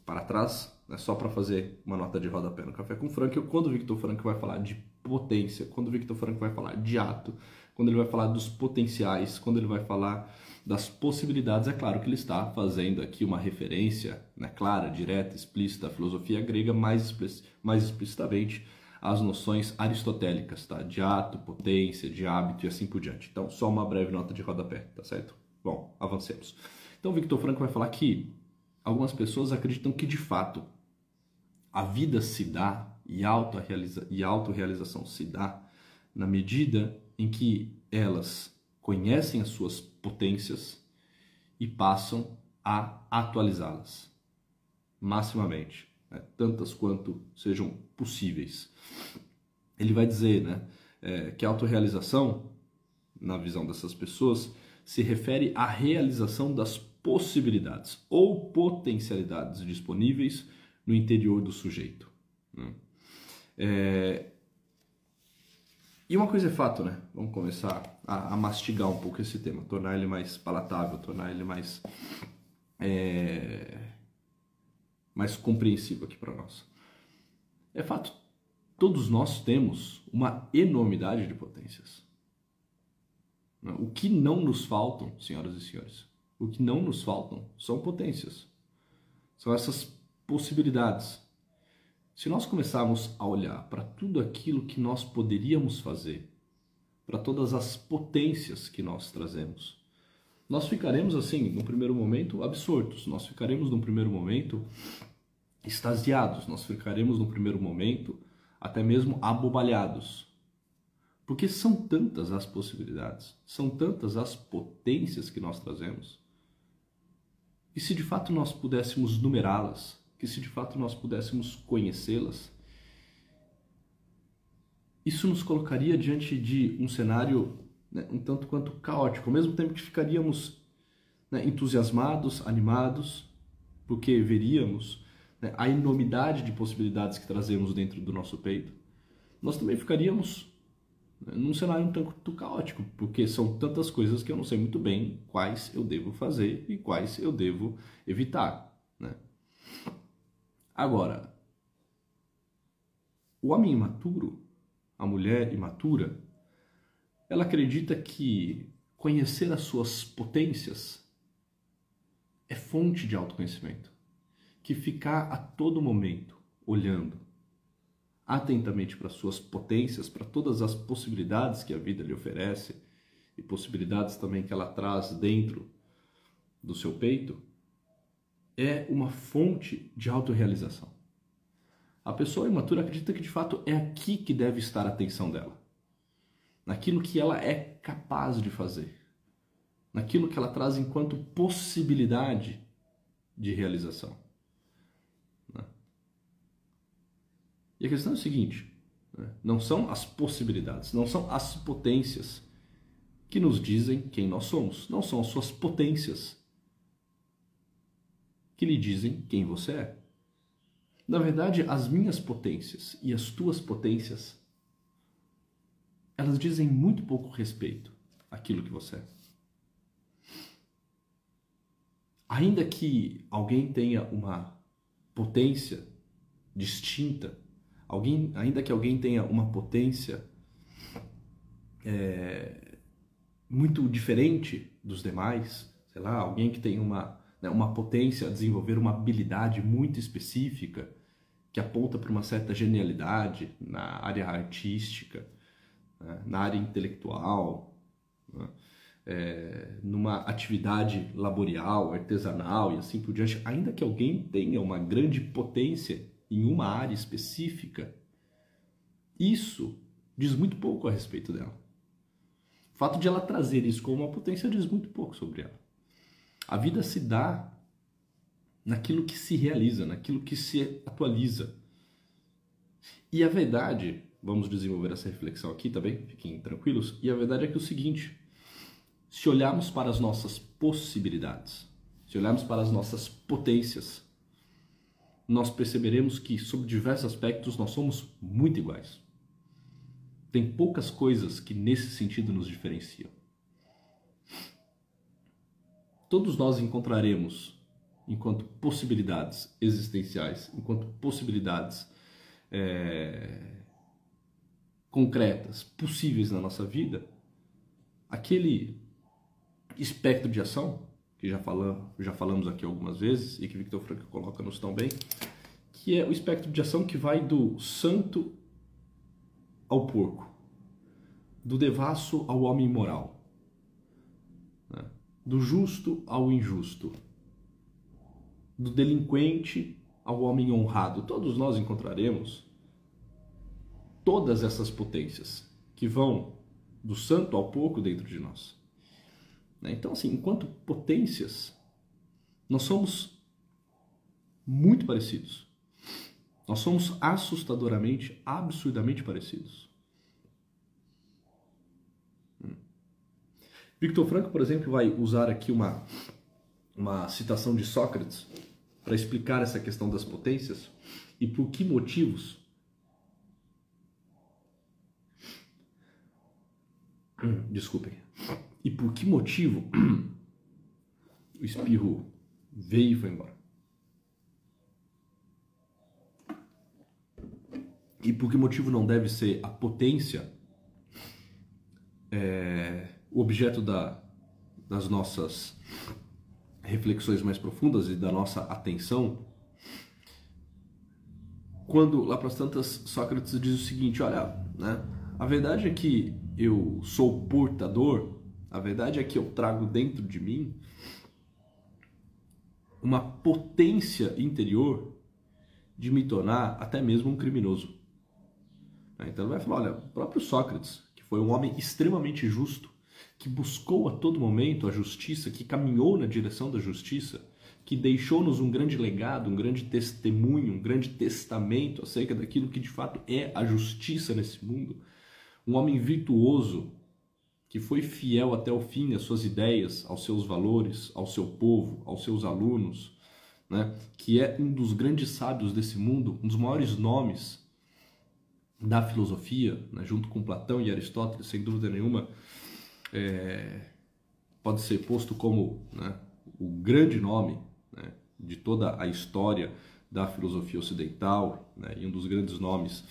para 0.04 0.22
trás, 0.22 0.74
né, 0.88 0.98
só 0.98 1.14
para 1.14 1.28
fazer 1.28 1.80
uma 1.86 1.96
nota 1.96 2.18
de 2.18 2.26
rodapé 2.26 2.64
no 2.64 2.72
Café 2.72 2.94
com 2.94 3.08
Frank. 3.08 3.40
Quando 3.42 3.66
o 3.66 3.70
Victor 3.70 3.96
Frank 3.98 4.22
vai 4.22 4.38
falar 4.38 4.58
de 4.58 4.74
potência, 5.02 5.66
quando 5.66 5.88
o 5.88 5.90
Victor 5.90 6.16
Frank 6.16 6.38
vai 6.38 6.52
falar 6.52 6.76
de 6.76 6.98
ato, 6.98 7.32
quando 7.74 7.88
ele 7.88 7.98
vai 7.98 8.06
falar 8.06 8.26
dos 8.26 8.48
potenciais, 8.48 9.38
quando 9.38 9.58
ele 9.58 9.66
vai 9.66 9.84
falar 9.84 10.34
das 10.66 10.88
possibilidades, 10.88 11.68
é 11.68 11.72
claro 11.72 12.00
que 12.00 12.06
ele 12.06 12.14
está 12.14 12.44
fazendo 12.46 13.00
aqui 13.00 13.24
uma 13.24 13.38
referência 13.38 14.20
né, 14.36 14.48
clara, 14.48 14.90
direta, 14.90 15.34
explícita 15.34 15.86
à 15.86 15.90
filosofia 15.90 16.40
grega, 16.42 16.74
mais, 16.74 17.14
mais 17.62 17.84
explicitamente 17.84 18.66
às 19.00 19.20
noções 19.20 19.74
aristotélicas, 19.78 20.66
tá? 20.66 20.82
de 20.82 21.00
ato, 21.00 21.38
potência, 21.38 22.10
de 22.10 22.26
hábito 22.26 22.66
e 22.66 22.68
assim 22.68 22.86
por 22.86 23.00
diante. 23.00 23.28
Então, 23.30 23.48
só 23.48 23.68
uma 23.68 23.84
breve 23.84 24.12
nota 24.12 24.34
de 24.34 24.42
rodapé, 24.42 24.80
tá 24.94 25.02
certo? 25.02 25.34
Bom, 25.64 25.96
avancemos. 25.98 26.56
Então, 26.98 27.12
Victor 27.12 27.40
Franco 27.40 27.60
vai 27.60 27.68
falar 27.68 27.88
que 27.88 28.34
algumas 28.84 29.12
pessoas 29.12 29.52
acreditam 29.52 29.92
que, 29.92 30.06
de 30.06 30.16
fato, 30.16 30.62
a 31.72 31.82
vida 31.82 32.20
se 32.20 32.44
dá 32.44 32.86
e 33.06 33.24
a 33.24 34.28
autorrealização 34.28 35.04
se 35.06 35.24
dá 35.24 35.62
na 36.14 36.26
medida 36.26 37.00
em 37.18 37.30
que 37.30 37.76
elas 37.90 38.54
conhecem 38.80 39.40
as 39.40 39.48
suas 39.48 39.80
potências 39.80 40.84
e 41.58 41.66
passam 41.66 42.38
a 42.64 43.00
atualizá-las 43.10 44.10
maximamente, 45.00 45.89
né? 46.10 46.22
tantas 46.36 46.74
quanto 46.74 47.22
sejam 47.36 47.78
possíveis. 47.96 48.72
Ele 49.78 49.92
vai 49.92 50.06
dizer 50.06 50.42
né, 50.42 50.62
é, 51.00 51.30
que 51.30 51.46
a 51.46 51.48
autorrealização, 51.48 52.50
na 53.20 53.38
visão 53.38 53.66
dessas 53.66 53.94
pessoas, 53.94 54.52
se 54.84 55.02
refere 55.02 55.52
à 55.54 55.66
realização 55.66 56.54
das 56.54 56.78
possibilidades 56.78 58.04
ou 58.10 58.50
potencialidades 58.50 59.64
disponíveis 59.64 60.48
no 60.86 60.94
interior 60.94 61.40
do 61.40 61.52
sujeito. 61.52 62.10
Né? 62.52 62.74
É, 63.56 64.26
e 66.08 66.16
uma 66.16 66.26
coisa 66.26 66.48
é 66.48 66.50
fato, 66.50 66.82
né? 66.82 66.98
Vamos 67.14 67.32
começar 67.32 68.00
a, 68.04 68.34
a, 68.34 68.36
mastigar 68.36 68.90
um 68.90 68.98
pouco 68.98 69.22
esse 69.22 69.38
tema, 69.38 69.62
tornar 69.62 69.94
ele 69.94 70.08
mais 70.08 70.36
palatável, 70.36 70.98
tornar 70.98 71.30
ele 71.30 71.44
mais 71.44 71.80
é, 72.80 73.89
mais 75.20 75.36
compreensível 75.36 76.06
aqui 76.06 76.16
para 76.16 76.34
nós. 76.34 76.64
É 77.74 77.82
fato, 77.82 78.10
todos 78.78 79.10
nós 79.10 79.44
temos 79.44 80.00
uma 80.10 80.48
enormidade 80.54 81.26
de 81.26 81.34
potências. 81.34 82.02
O 83.78 83.90
que 83.90 84.08
não 84.08 84.40
nos 84.40 84.64
faltam, 84.64 85.12
senhoras 85.20 85.54
e 85.54 85.60
senhores, 85.60 86.06
o 86.38 86.48
que 86.48 86.62
não 86.62 86.80
nos 86.80 87.02
faltam 87.02 87.44
são 87.58 87.80
potências. 87.80 88.46
São 89.36 89.52
essas 89.52 89.92
possibilidades 90.26 91.20
se 92.16 92.30
nós 92.30 92.46
começarmos 92.46 93.14
a 93.18 93.26
olhar 93.26 93.68
para 93.68 93.84
tudo 93.84 94.20
aquilo 94.20 94.64
que 94.64 94.80
nós 94.80 95.04
poderíamos 95.04 95.80
fazer, 95.80 96.30
para 97.06 97.18
todas 97.18 97.52
as 97.52 97.76
potências 97.76 98.70
que 98.70 98.82
nós 98.82 99.12
trazemos, 99.12 99.78
nós 100.50 100.66
ficaremos 100.66 101.14
assim, 101.14 101.48
no 101.48 101.62
primeiro 101.62 101.94
momento, 101.94 102.42
absortos, 102.42 103.06
nós 103.06 103.24
ficaremos 103.24 103.70
no 103.70 103.80
primeiro 103.80 104.10
momento 104.10 104.64
extasiados, 105.64 106.46
nós 106.46 106.64
ficaremos 106.64 107.18
no 107.18 107.26
primeiro 107.26 107.60
momento 107.60 108.18
até 108.60 108.82
mesmo 108.82 109.18
abobalhados. 109.22 110.28
Porque 111.26 111.48
são 111.48 111.76
tantas 111.76 112.32
as 112.32 112.44
possibilidades, 112.44 113.36
são 113.46 113.70
tantas 113.70 114.16
as 114.16 114.34
potências 114.34 115.30
que 115.30 115.40
nós 115.40 115.60
trazemos. 115.60 116.18
E 117.74 117.80
se 117.80 117.94
de 117.94 118.02
fato 118.02 118.32
nós 118.32 118.52
pudéssemos 118.52 119.20
numerá-las, 119.20 119.98
que 120.18 120.26
se 120.26 120.40
de 120.40 120.48
fato 120.48 120.78
nós 120.78 120.94
pudéssemos 120.94 121.56
conhecê-las, 121.66 122.50
isso 125.06 125.26
nos 125.26 125.42
colocaria 125.42 125.96
diante 125.96 126.36
de 126.36 126.76
um 126.78 126.88
cenário 126.88 127.58
né, 127.90 128.06
um 128.10 128.18
tanto 128.18 128.46
quanto 128.46 128.72
caótico, 128.72 129.28
ao 129.28 129.32
mesmo 129.32 129.54
tempo 129.54 129.74
que 129.74 129.80
ficaríamos 129.80 130.60
né, 131.30 131.44
entusiasmados, 131.44 132.46
animados, 132.46 133.28
porque 133.86 134.20
veríamos 134.20 135.04
né, 135.40 135.54
a 135.56 135.68
enormidade 135.68 136.42
de 136.42 136.52
possibilidades 136.52 137.18
que 137.18 137.26
trazemos 137.26 137.72
dentro 137.72 138.00
do 138.00 138.12
nosso 138.12 138.38
peito, 138.38 138.72
nós 139.40 139.56
também 139.56 139.76
ficaríamos 139.76 140.52
né, 141.20 141.32
num 141.34 141.54
cenário 141.54 141.86
um 141.86 141.92
tanto 141.92 142.32
caótico, 142.32 142.84
porque 142.96 143.26
são 143.26 143.58
tantas 143.58 143.90
coisas 143.90 144.22
que 144.22 144.30
eu 144.30 144.36
não 144.36 144.44
sei 144.44 144.58
muito 144.58 144.78
bem 144.78 145.20
quais 145.28 145.74
eu 145.74 145.82
devo 145.82 146.12
fazer 146.12 146.64
e 146.68 146.76
quais 146.76 147.18
eu 147.18 147.32
devo 147.32 147.78
evitar. 148.06 148.78
Né? 148.98 149.14
Agora, 150.74 151.34
o 153.42 153.52
homem 153.52 153.72
imaturo, 153.72 154.42
a 154.98 155.06
mulher 155.06 155.52
imatura, 155.54 156.18
ela 157.28 157.44
acredita 157.44 157.94
que 157.94 158.68
conhecer 158.96 159.50
as 159.52 159.62
suas 159.62 160.04
potências 160.04 161.08
é 162.48 162.54
fonte 162.54 163.06
de 163.06 163.16
autoconhecimento. 163.16 163.90
Que 164.62 164.74
ficar 164.74 165.32
a 165.32 165.36
todo 165.36 165.82
momento 165.82 166.38
olhando 166.66 167.18
atentamente 168.30 168.96
para 168.96 169.08
suas 169.08 169.40
potências, 169.40 170.08
para 170.08 170.24
todas 170.24 170.62
as 170.62 170.72
possibilidades 170.72 171.64
que 171.64 171.74
a 171.74 171.78
vida 171.78 172.04
lhe 172.04 172.12
oferece 172.12 172.80
e 173.36 173.42
possibilidades 173.42 174.16
também 174.16 174.44
que 174.44 174.52
ela 174.52 174.66
traz 174.66 175.10
dentro 175.10 175.68
do 176.62 176.72
seu 176.72 176.92
peito, 176.92 177.42
é 178.56 178.86
uma 178.88 179.10
fonte 179.10 179.90
de 179.96 180.08
autorrealização. 180.08 180.88
A 182.04 182.12
pessoa 182.12 182.46
imatura 182.46 182.82
acredita 182.82 183.12
que 183.12 183.20
de 183.20 183.28
fato 183.28 183.62
é 183.66 183.74
aqui 183.74 184.16
que 184.16 184.32
deve 184.32 184.60
estar 184.60 184.86
a 184.86 184.90
atenção 184.90 185.28
dela. 185.28 185.60
Naquilo 186.64 187.02
que 187.02 187.18
ela 187.18 187.36
é 187.36 187.78
capaz 187.82 188.40
de 188.40 188.48
fazer. 188.48 188.94
Naquilo 189.92 190.28
que 190.28 190.38
ela 190.38 190.52
traz 190.52 190.76
enquanto 190.76 191.16
possibilidade 191.16 192.60
de 193.36 193.52
realização. 193.52 194.16
E 197.80 197.86
a 197.86 197.88
questão 197.88 198.12
é 198.12 198.14
o 198.14 198.18
seguinte: 198.18 198.70
né? 199.16 199.32
não 199.42 199.58
são 199.58 199.90
as 199.90 200.04
possibilidades, 200.04 200.92
não 200.92 201.06
são 201.06 201.30
as 201.30 201.56
potências 201.56 202.42
que 203.30 203.40
nos 203.40 203.60
dizem 203.60 204.02
quem 204.02 204.28
nós 204.28 204.44
somos, 204.44 204.88
não 204.88 205.00
são 205.00 205.20
as 205.20 205.28
suas 205.28 205.50
potências 205.50 206.36
que 208.56 208.66
lhe 208.66 208.76
dizem 208.76 209.22
quem 209.22 209.44
você 209.44 209.72
é. 209.72 209.98
Na 211.08 211.18
verdade, 211.18 211.62
as 211.62 211.88
minhas 211.88 212.20
potências 212.20 212.98
e 213.02 213.14
as 213.14 213.30
tuas 213.30 213.58
potências, 213.58 214.38
elas 216.16 216.38
dizem 216.38 216.68
muito 216.68 217.02
pouco 217.04 217.28
respeito 217.30 217.92
àquilo 218.30 218.62
que 218.62 218.70
você 218.70 218.96
é. 218.96 219.02
Ainda 222.28 222.64
que 222.64 223.24
alguém 223.30 223.72
tenha 223.72 224.04
uma 224.04 224.56
potência 225.14 225.84
distinta, 226.54 227.36
alguém, 227.90 228.32
ainda 228.34 228.62
que 228.62 228.70
alguém 228.70 228.98
tenha 228.98 229.24
uma 229.24 229.50
potência 229.50 230.24
é, 231.84 232.78
muito 233.48 233.88
diferente 233.88 234.72
dos 234.82 235.02
demais, 235.02 235.74
sei 235.88 236.00
lá, 236.00 236.14
alguém 236.14 236.50
que 236.50 236.60
tem 236.60 236.78
uma 236.78 237.20
né, 237.40 237.48
uma 237.48 237.72
potência 237.72 238.28
a 238.28 238.30
desenvolver 238.30 238.78
uma 238.78 238.90
habilidade 238.90 239.62
muito 239.62 239.98
específica 239.98 240.88
que 241.52 241.58
aponta 241.58 241.98
para 241.98 242.10
uma 242.10 242.22
certa 242.22 242.54
genialidade 242.54 243.50
na 243.60 244.04
área 244.04 244.26
artística, 244.26 245.26
né, 245.98 246.22
na 246.26 246.38
área 246.40 246.58
intelectual, 246.58 247.74
né, 248.32 248.48
é, 249.06 249.78
numa 249.82 250.18
atividade 250.18 251.10
laborial, 251.14 251.92
artesanal 251.92 252.74
e 252.74 252.76
assim 252.76 253.00
por 253.00 253.12
diante, 253.12 253.40
ainda 253.44 253.72
que 253.72 253.82
alguém 253.82 254.22
tenha 254.28 254.60
uma 254.60 254.78
grande 254.78 255.20
potência 255.20 256.06
em 256.30 256.44
uma 256.44 256.66
área 256.66 256.94
específica, 256.94 257.94
isso 259.18 259.78
diz 260.16 260.34
muito 260.34 260.56
pouco 260.56 260.86
a 260.86 260.90
respeito 260.90 261.32
dela. 261.32 261.58
O 262.74 262.78
fato 262.78 262.98
de 262.98 263.08
ela 263.08 263.20
trazer 263.20 263.66
isso 263.66 263.82
como 263.82 264.04
uma 264.04 264.12
potência 264.12 264.48
diz 264.48 264.64
muito 264.66 264.88
pouco 264.88 265.16
sobre 265.16 265.42
ela. 265.42 265.60
A 266.46 266.56
vida 266.56 266.82
se 266.82 267.00
dá 267.00 267.52
naquilo 268.64 269.04
que 269.04 269.18
se 269.18 269.36
realiza, 269.36 269.84
naquilo 269.84 270.20
que 270.20 270.36
se 270.36 270.80
atualiza. 270.86 271.54
E 273.12 273.22
a 273.24 273.28
verdade, 273.28 274.02
vamos 274.22 274.48
desenvolver 274.48 274.92
essa 274.92 275.08
reflexão 275.08 275.50
aqui 275.50 275.68
também, 275.68 276.06
fiquem 276.06 276.40
tranquilos. 276.40 276.98
E 277.02 277.10
a 277.10 277.14
verdade 277.14 277.44
é 277.44 277.46
que 277.48 277.54
é 277.54 277.56
o 277.56 277.60
seguinte: 277.60 278.16
se 279.10 279.28
olharmos 279.28 279.70
para 279.70 279.90
as 279.90 279.98
nossas 279.98 280.38
possibilidades, 280.38 281.68
se 282.06 282.16
olharmos 282.16 282.42
para 282.42 282.62
as 282.62 282.70
nossas 282.70 283.08
potências, 283.08 284.02
nós 285.32 285.48
perceberemos 285.50 286.18
que, 286.18 286.38
sob 286.38 286.66
diversos 286.66 287.12
aspectos, 287.12 287.56
nós 287.56 287.70
somos 287.70 288.12
muito 288.20 288.58
iguais. 288.58 289.00
Tem 290.32 290.52
poucas 290.52 290.90
coisas 290.90 291.40
que 291.40 291.54
nesse 291.54 291.90
sentido 291.90 292.32
nos 292.32 292.46
diferenciam 292.46 293.10
todos 296.10 296.36
nós 296.36 296.58
encontraremos 296.58 297.56
enquanto 298.06 298.44
possibilidades 298.44 299.56
existenciais, 299.60 300.50
enquanto 300.52 300.88
possibilidades 301.00 301.88
é, 302.50 303.62
concretas, 304.90 305.62
possíveis 305.62 306.32
na 306.32 306.40
nossa 306.40 306.66
vida, 306.66 307.06
aquele 308.08 308.76
espectro 309.78 310.28
de 310.28 310.40
ação, 310.40 310.89
que 311.20 311.28
já 311.28 311.38
falamos, 311.38 311.84
já 311.98 312.12
falamos 312.12 312.48
aqui 312.48 312.64
algumas 312.64 312.98
vezes 312.98 313.38
e 313.40 313.46
que 313.46 313.58
Victor 313.58 313.80
Frankl 313.80 314.06
coloca-nos 314.10 314.58
tão 314.58 314.74
bem, 314.74 314.88
que 315.72 315.98
é 315.98 316.06
o 316.06 316.10
espectro 316.10 316.50
de 316.50 316.60
ação 316.60 316.84
que 316.84 316.96
vai 316.96 317.24
do 317.24 317.58
santo 317.60 318.32
ao 319.68 319.86
porco, 319.86 320.28
do 321.44 321.58
devasso 321.58 322.24
ao 322.26 322.42
homem 322.42 322.68
moral 322.68 323.20
do 325.24 325.40
justo 325.40 326.02
ao 326.06 326.32
injusto, 326.32 326.92
do 328.58 328.70
delinquente 328.70 329.76
ao 330.04 330.22
homem 330.22 330.50
honrado. 330.50 331.02
Todos 331.02 331.36
nós 331.36 331.56
encontraremos 331.56 332.44
todas 334.04 334.42
essas 334.42 334.70
potências 334.70 335.48
que 335.76 335.86
vão 335.86 336.32
do 336.82 336.94
santo 336.94 337.36
ao 337.36 337.50
pouco 337.50 337.80
dentro 337.80 338.06
de 338.06 338.18
nós. 338.18 338.59
Né? 339.60 339.72
Então, 339.72 339.92
assim, 339.92 340.12
enquanto 340.12 340.46
potências, 340.66 341.54
nós 342.48 342.62
somos 342.62 343.18
muito 344.46 344.86
parecidos. 344.86 345.46
Nós 346.48 346.58
somos 346.60 346.96
assustadoramente, 347.00 348.20
absurdamente 348.24 349.02
parecidos. 349.02 349.70
Victor 353.80 354.06
Franco, 354.06 354.30
por 354.30 354.42
exemplo, 354.42 354.72
vai 354.72 354.90
usar 354.90 355.30
aqui 355.30 355.50
uma, 355.50 355.86
uma 356.76 357.08
citação 357.08 357.54
de 357.54 357.64
Sócrates 357.64 358.26
para 358.84 358.94
explicar 358.94 359.42
essa 359.42 359.58
questão 359.58 359.88
das 359.88 360.04
potências 360.04 360.70
e 361.18 361.26
por 361.26 361.50
que 361.50 361.64
motivos 361.64 362.38
desculpem 367.50 367.92
e 368.64 368.70
por 368.70 368.92
que 368.92 369.06
motivo 369.06 369.64
o 371.40 371.44
espirro 371.44 372.10
veio 372.52 372.92
e 372.92 373.00
foi 373.00 373.10
embora? 373.10 373.34
E 378.02 378.12
por 378.12 378.30
que 378.30 378.36
motivo 378.36 378.70
não 378.70 378.86
deve 378.86 379.08
ser 379.08 379.40
a 379.42 379.48
potência 379.48 380.32
é, 382.10 382.88
o 383.10 383.20
objeto 383.20 383.60
da, 383.60 384.02
das 384.68 384.88
nossas 384.88 385.56
reflexões 386.62 387.22
mais 387.22 387.38
profundas 387.38 387.88
e 387.88 387.94
da 387.94 388.10
nossa 388.10 388.42
atenção, 388.42 389.18
quando 391.66 392.02
lá 392.02 392.16
para 392.16 392.28
as 392.28 392.34
tantas 392.34 392.66
Sócrates 392.86 393.38
diz 393.40 393.54
o 393.54 393.64
seguinte: 393.64 394.02
olha, 394.02 394.36
né, 394.58 394.82
a 395.18 395.26
verdade 395.26 395.68
é 395.68 395.70
que 395.70 396.14
eu 396.36 396.80
sou 396.82 397.26
portador, 397.26 398.19
a 398.50 398.58
verdade 398.58 398.98
é 398.98 399.04
que 399.04 399.16
eu 399.16 399.30
trago 399.30 399.66
dentro 399.66 400.02
de 400.02 400.18
mim 400.18 400.54
uma 402.82 403.00
potência 403.00 404.14
interior 404.18 404.96
de 405.78 405.90
me 405.90 406.04
tornar 406.04 406.56
até 406.60 406.82
mesmo 406.82 407.10
um 407.10 407.16
criminoso. 407.16 407.78
Então 409.06 409.24
ele 409.24 409.34
vai 409.34 409.40
falar: 409.40 409.60
olha, 409.62 409.72
o 409.72 409.88
próprio 409.88 410.20
Sócrates, 410.20 410.82
que 410.94 411.02
foi 411.04 411.20
um 411.20 411.30
homem 411.30 411.54
extremamente 411.56 412.28
justo, 412.28 412.70
que 413.18 413.28
buscou 413.28 413.88
a 413.88 413.96
todo 413.96 414.20
momento 414.20 414.66
a 414.66 414.70
justiça, 414.70 415.30
que 415.30 415.44
caminhou 415.44 415.96
na 415.96 416.06
direção 416.06 416.50
da 416.50 416.58
justiça, 416.58 417.20
que 417.64 417.76
deixou-nos 417.76 418.40
um 418.40 418.50
grande 418.50 418.76
legado, 418.76 419.30
um 419.30 419.36
grande 419.36 419.64
testemunho, 419.64 420.54
um 420.54 420.60
grande 420.60 420.90
testamento 420.90 421.82
acerca 421.82 422.14
daquilo 422.14 422.48
que 422.48 422.60
de 422.60 422.68
fato 422.68 423.00
é 423.06 423.30
a 423.34 423.44
justiça 423.44 424.14
nesse 424.14 424.44
mundo. 424.44 424.82
Um 425.46 425.54
homem 425.54 425.78
virtuoso, 425.78 426.72
que 427.50 427.58
foi 427.58 427.82
fiel 427.82 428.32
até 428.32 428.50
o 428.52 428.60
fim 428.60 428.94
às 428.94 429.02
suas 429.02 429.24
ideias, 429.24 429.84
aos 429.90 430.04
seus 430.04 430.24
valores, 430.24 430.92
ao 430.94 431.04
seu 431.04 431.26
povo, 431.26 431.82
aos 431.84 432.04
seus 432.04 432.24
alunos, 432.24 432.96
né? 433.50 433.74
que 433.98 434.20
é 434.20 434.36
um 434.38 434.50
dos 434.52 434.72
grandes 434.72 435.10
sábios 435.10 435.52
desse 435.52 435.76
mundo, 435.76 436.18
um 436.22 436.28
dos 436.28 436.36
maiores 436.36 436.78
nomes 436.78 437.44
da 438.60 438.80
filosofia, 438.80 439.60
né? 439.72 439.84
junto 439.84 440.08
com 440.08 440.22
Platão 440.22 440.60
e 440.60 440.70
Aristóteles, 440.70 441.26
sem 441.26 441.42
dúvida 441.42 441.68
nenhuma 441.68 442.08
é, 442.92 443.62
pode 444.44 444.60
ser 444.60 444.78
posto 444.86 445.12
como 445.16 445.66
né, 445.72 445.96
o 446.38 446.48
grande 446.48 447.00
nome 447.00 447.36
né, 447.76 447.92
de 448.18 448.36
toda 448.36 448.80
a 448.80 448.86
história 448.86 449.52
da 449.90 450.06
filosofia 450.06 450.60
ocidental 450.60 451.52
né, 451.56 451.74
e 451.76 451.84
um 451.84 451.90
dos 451.90 452.06
grandes 452.06 452.38
nomes 452.38 452.84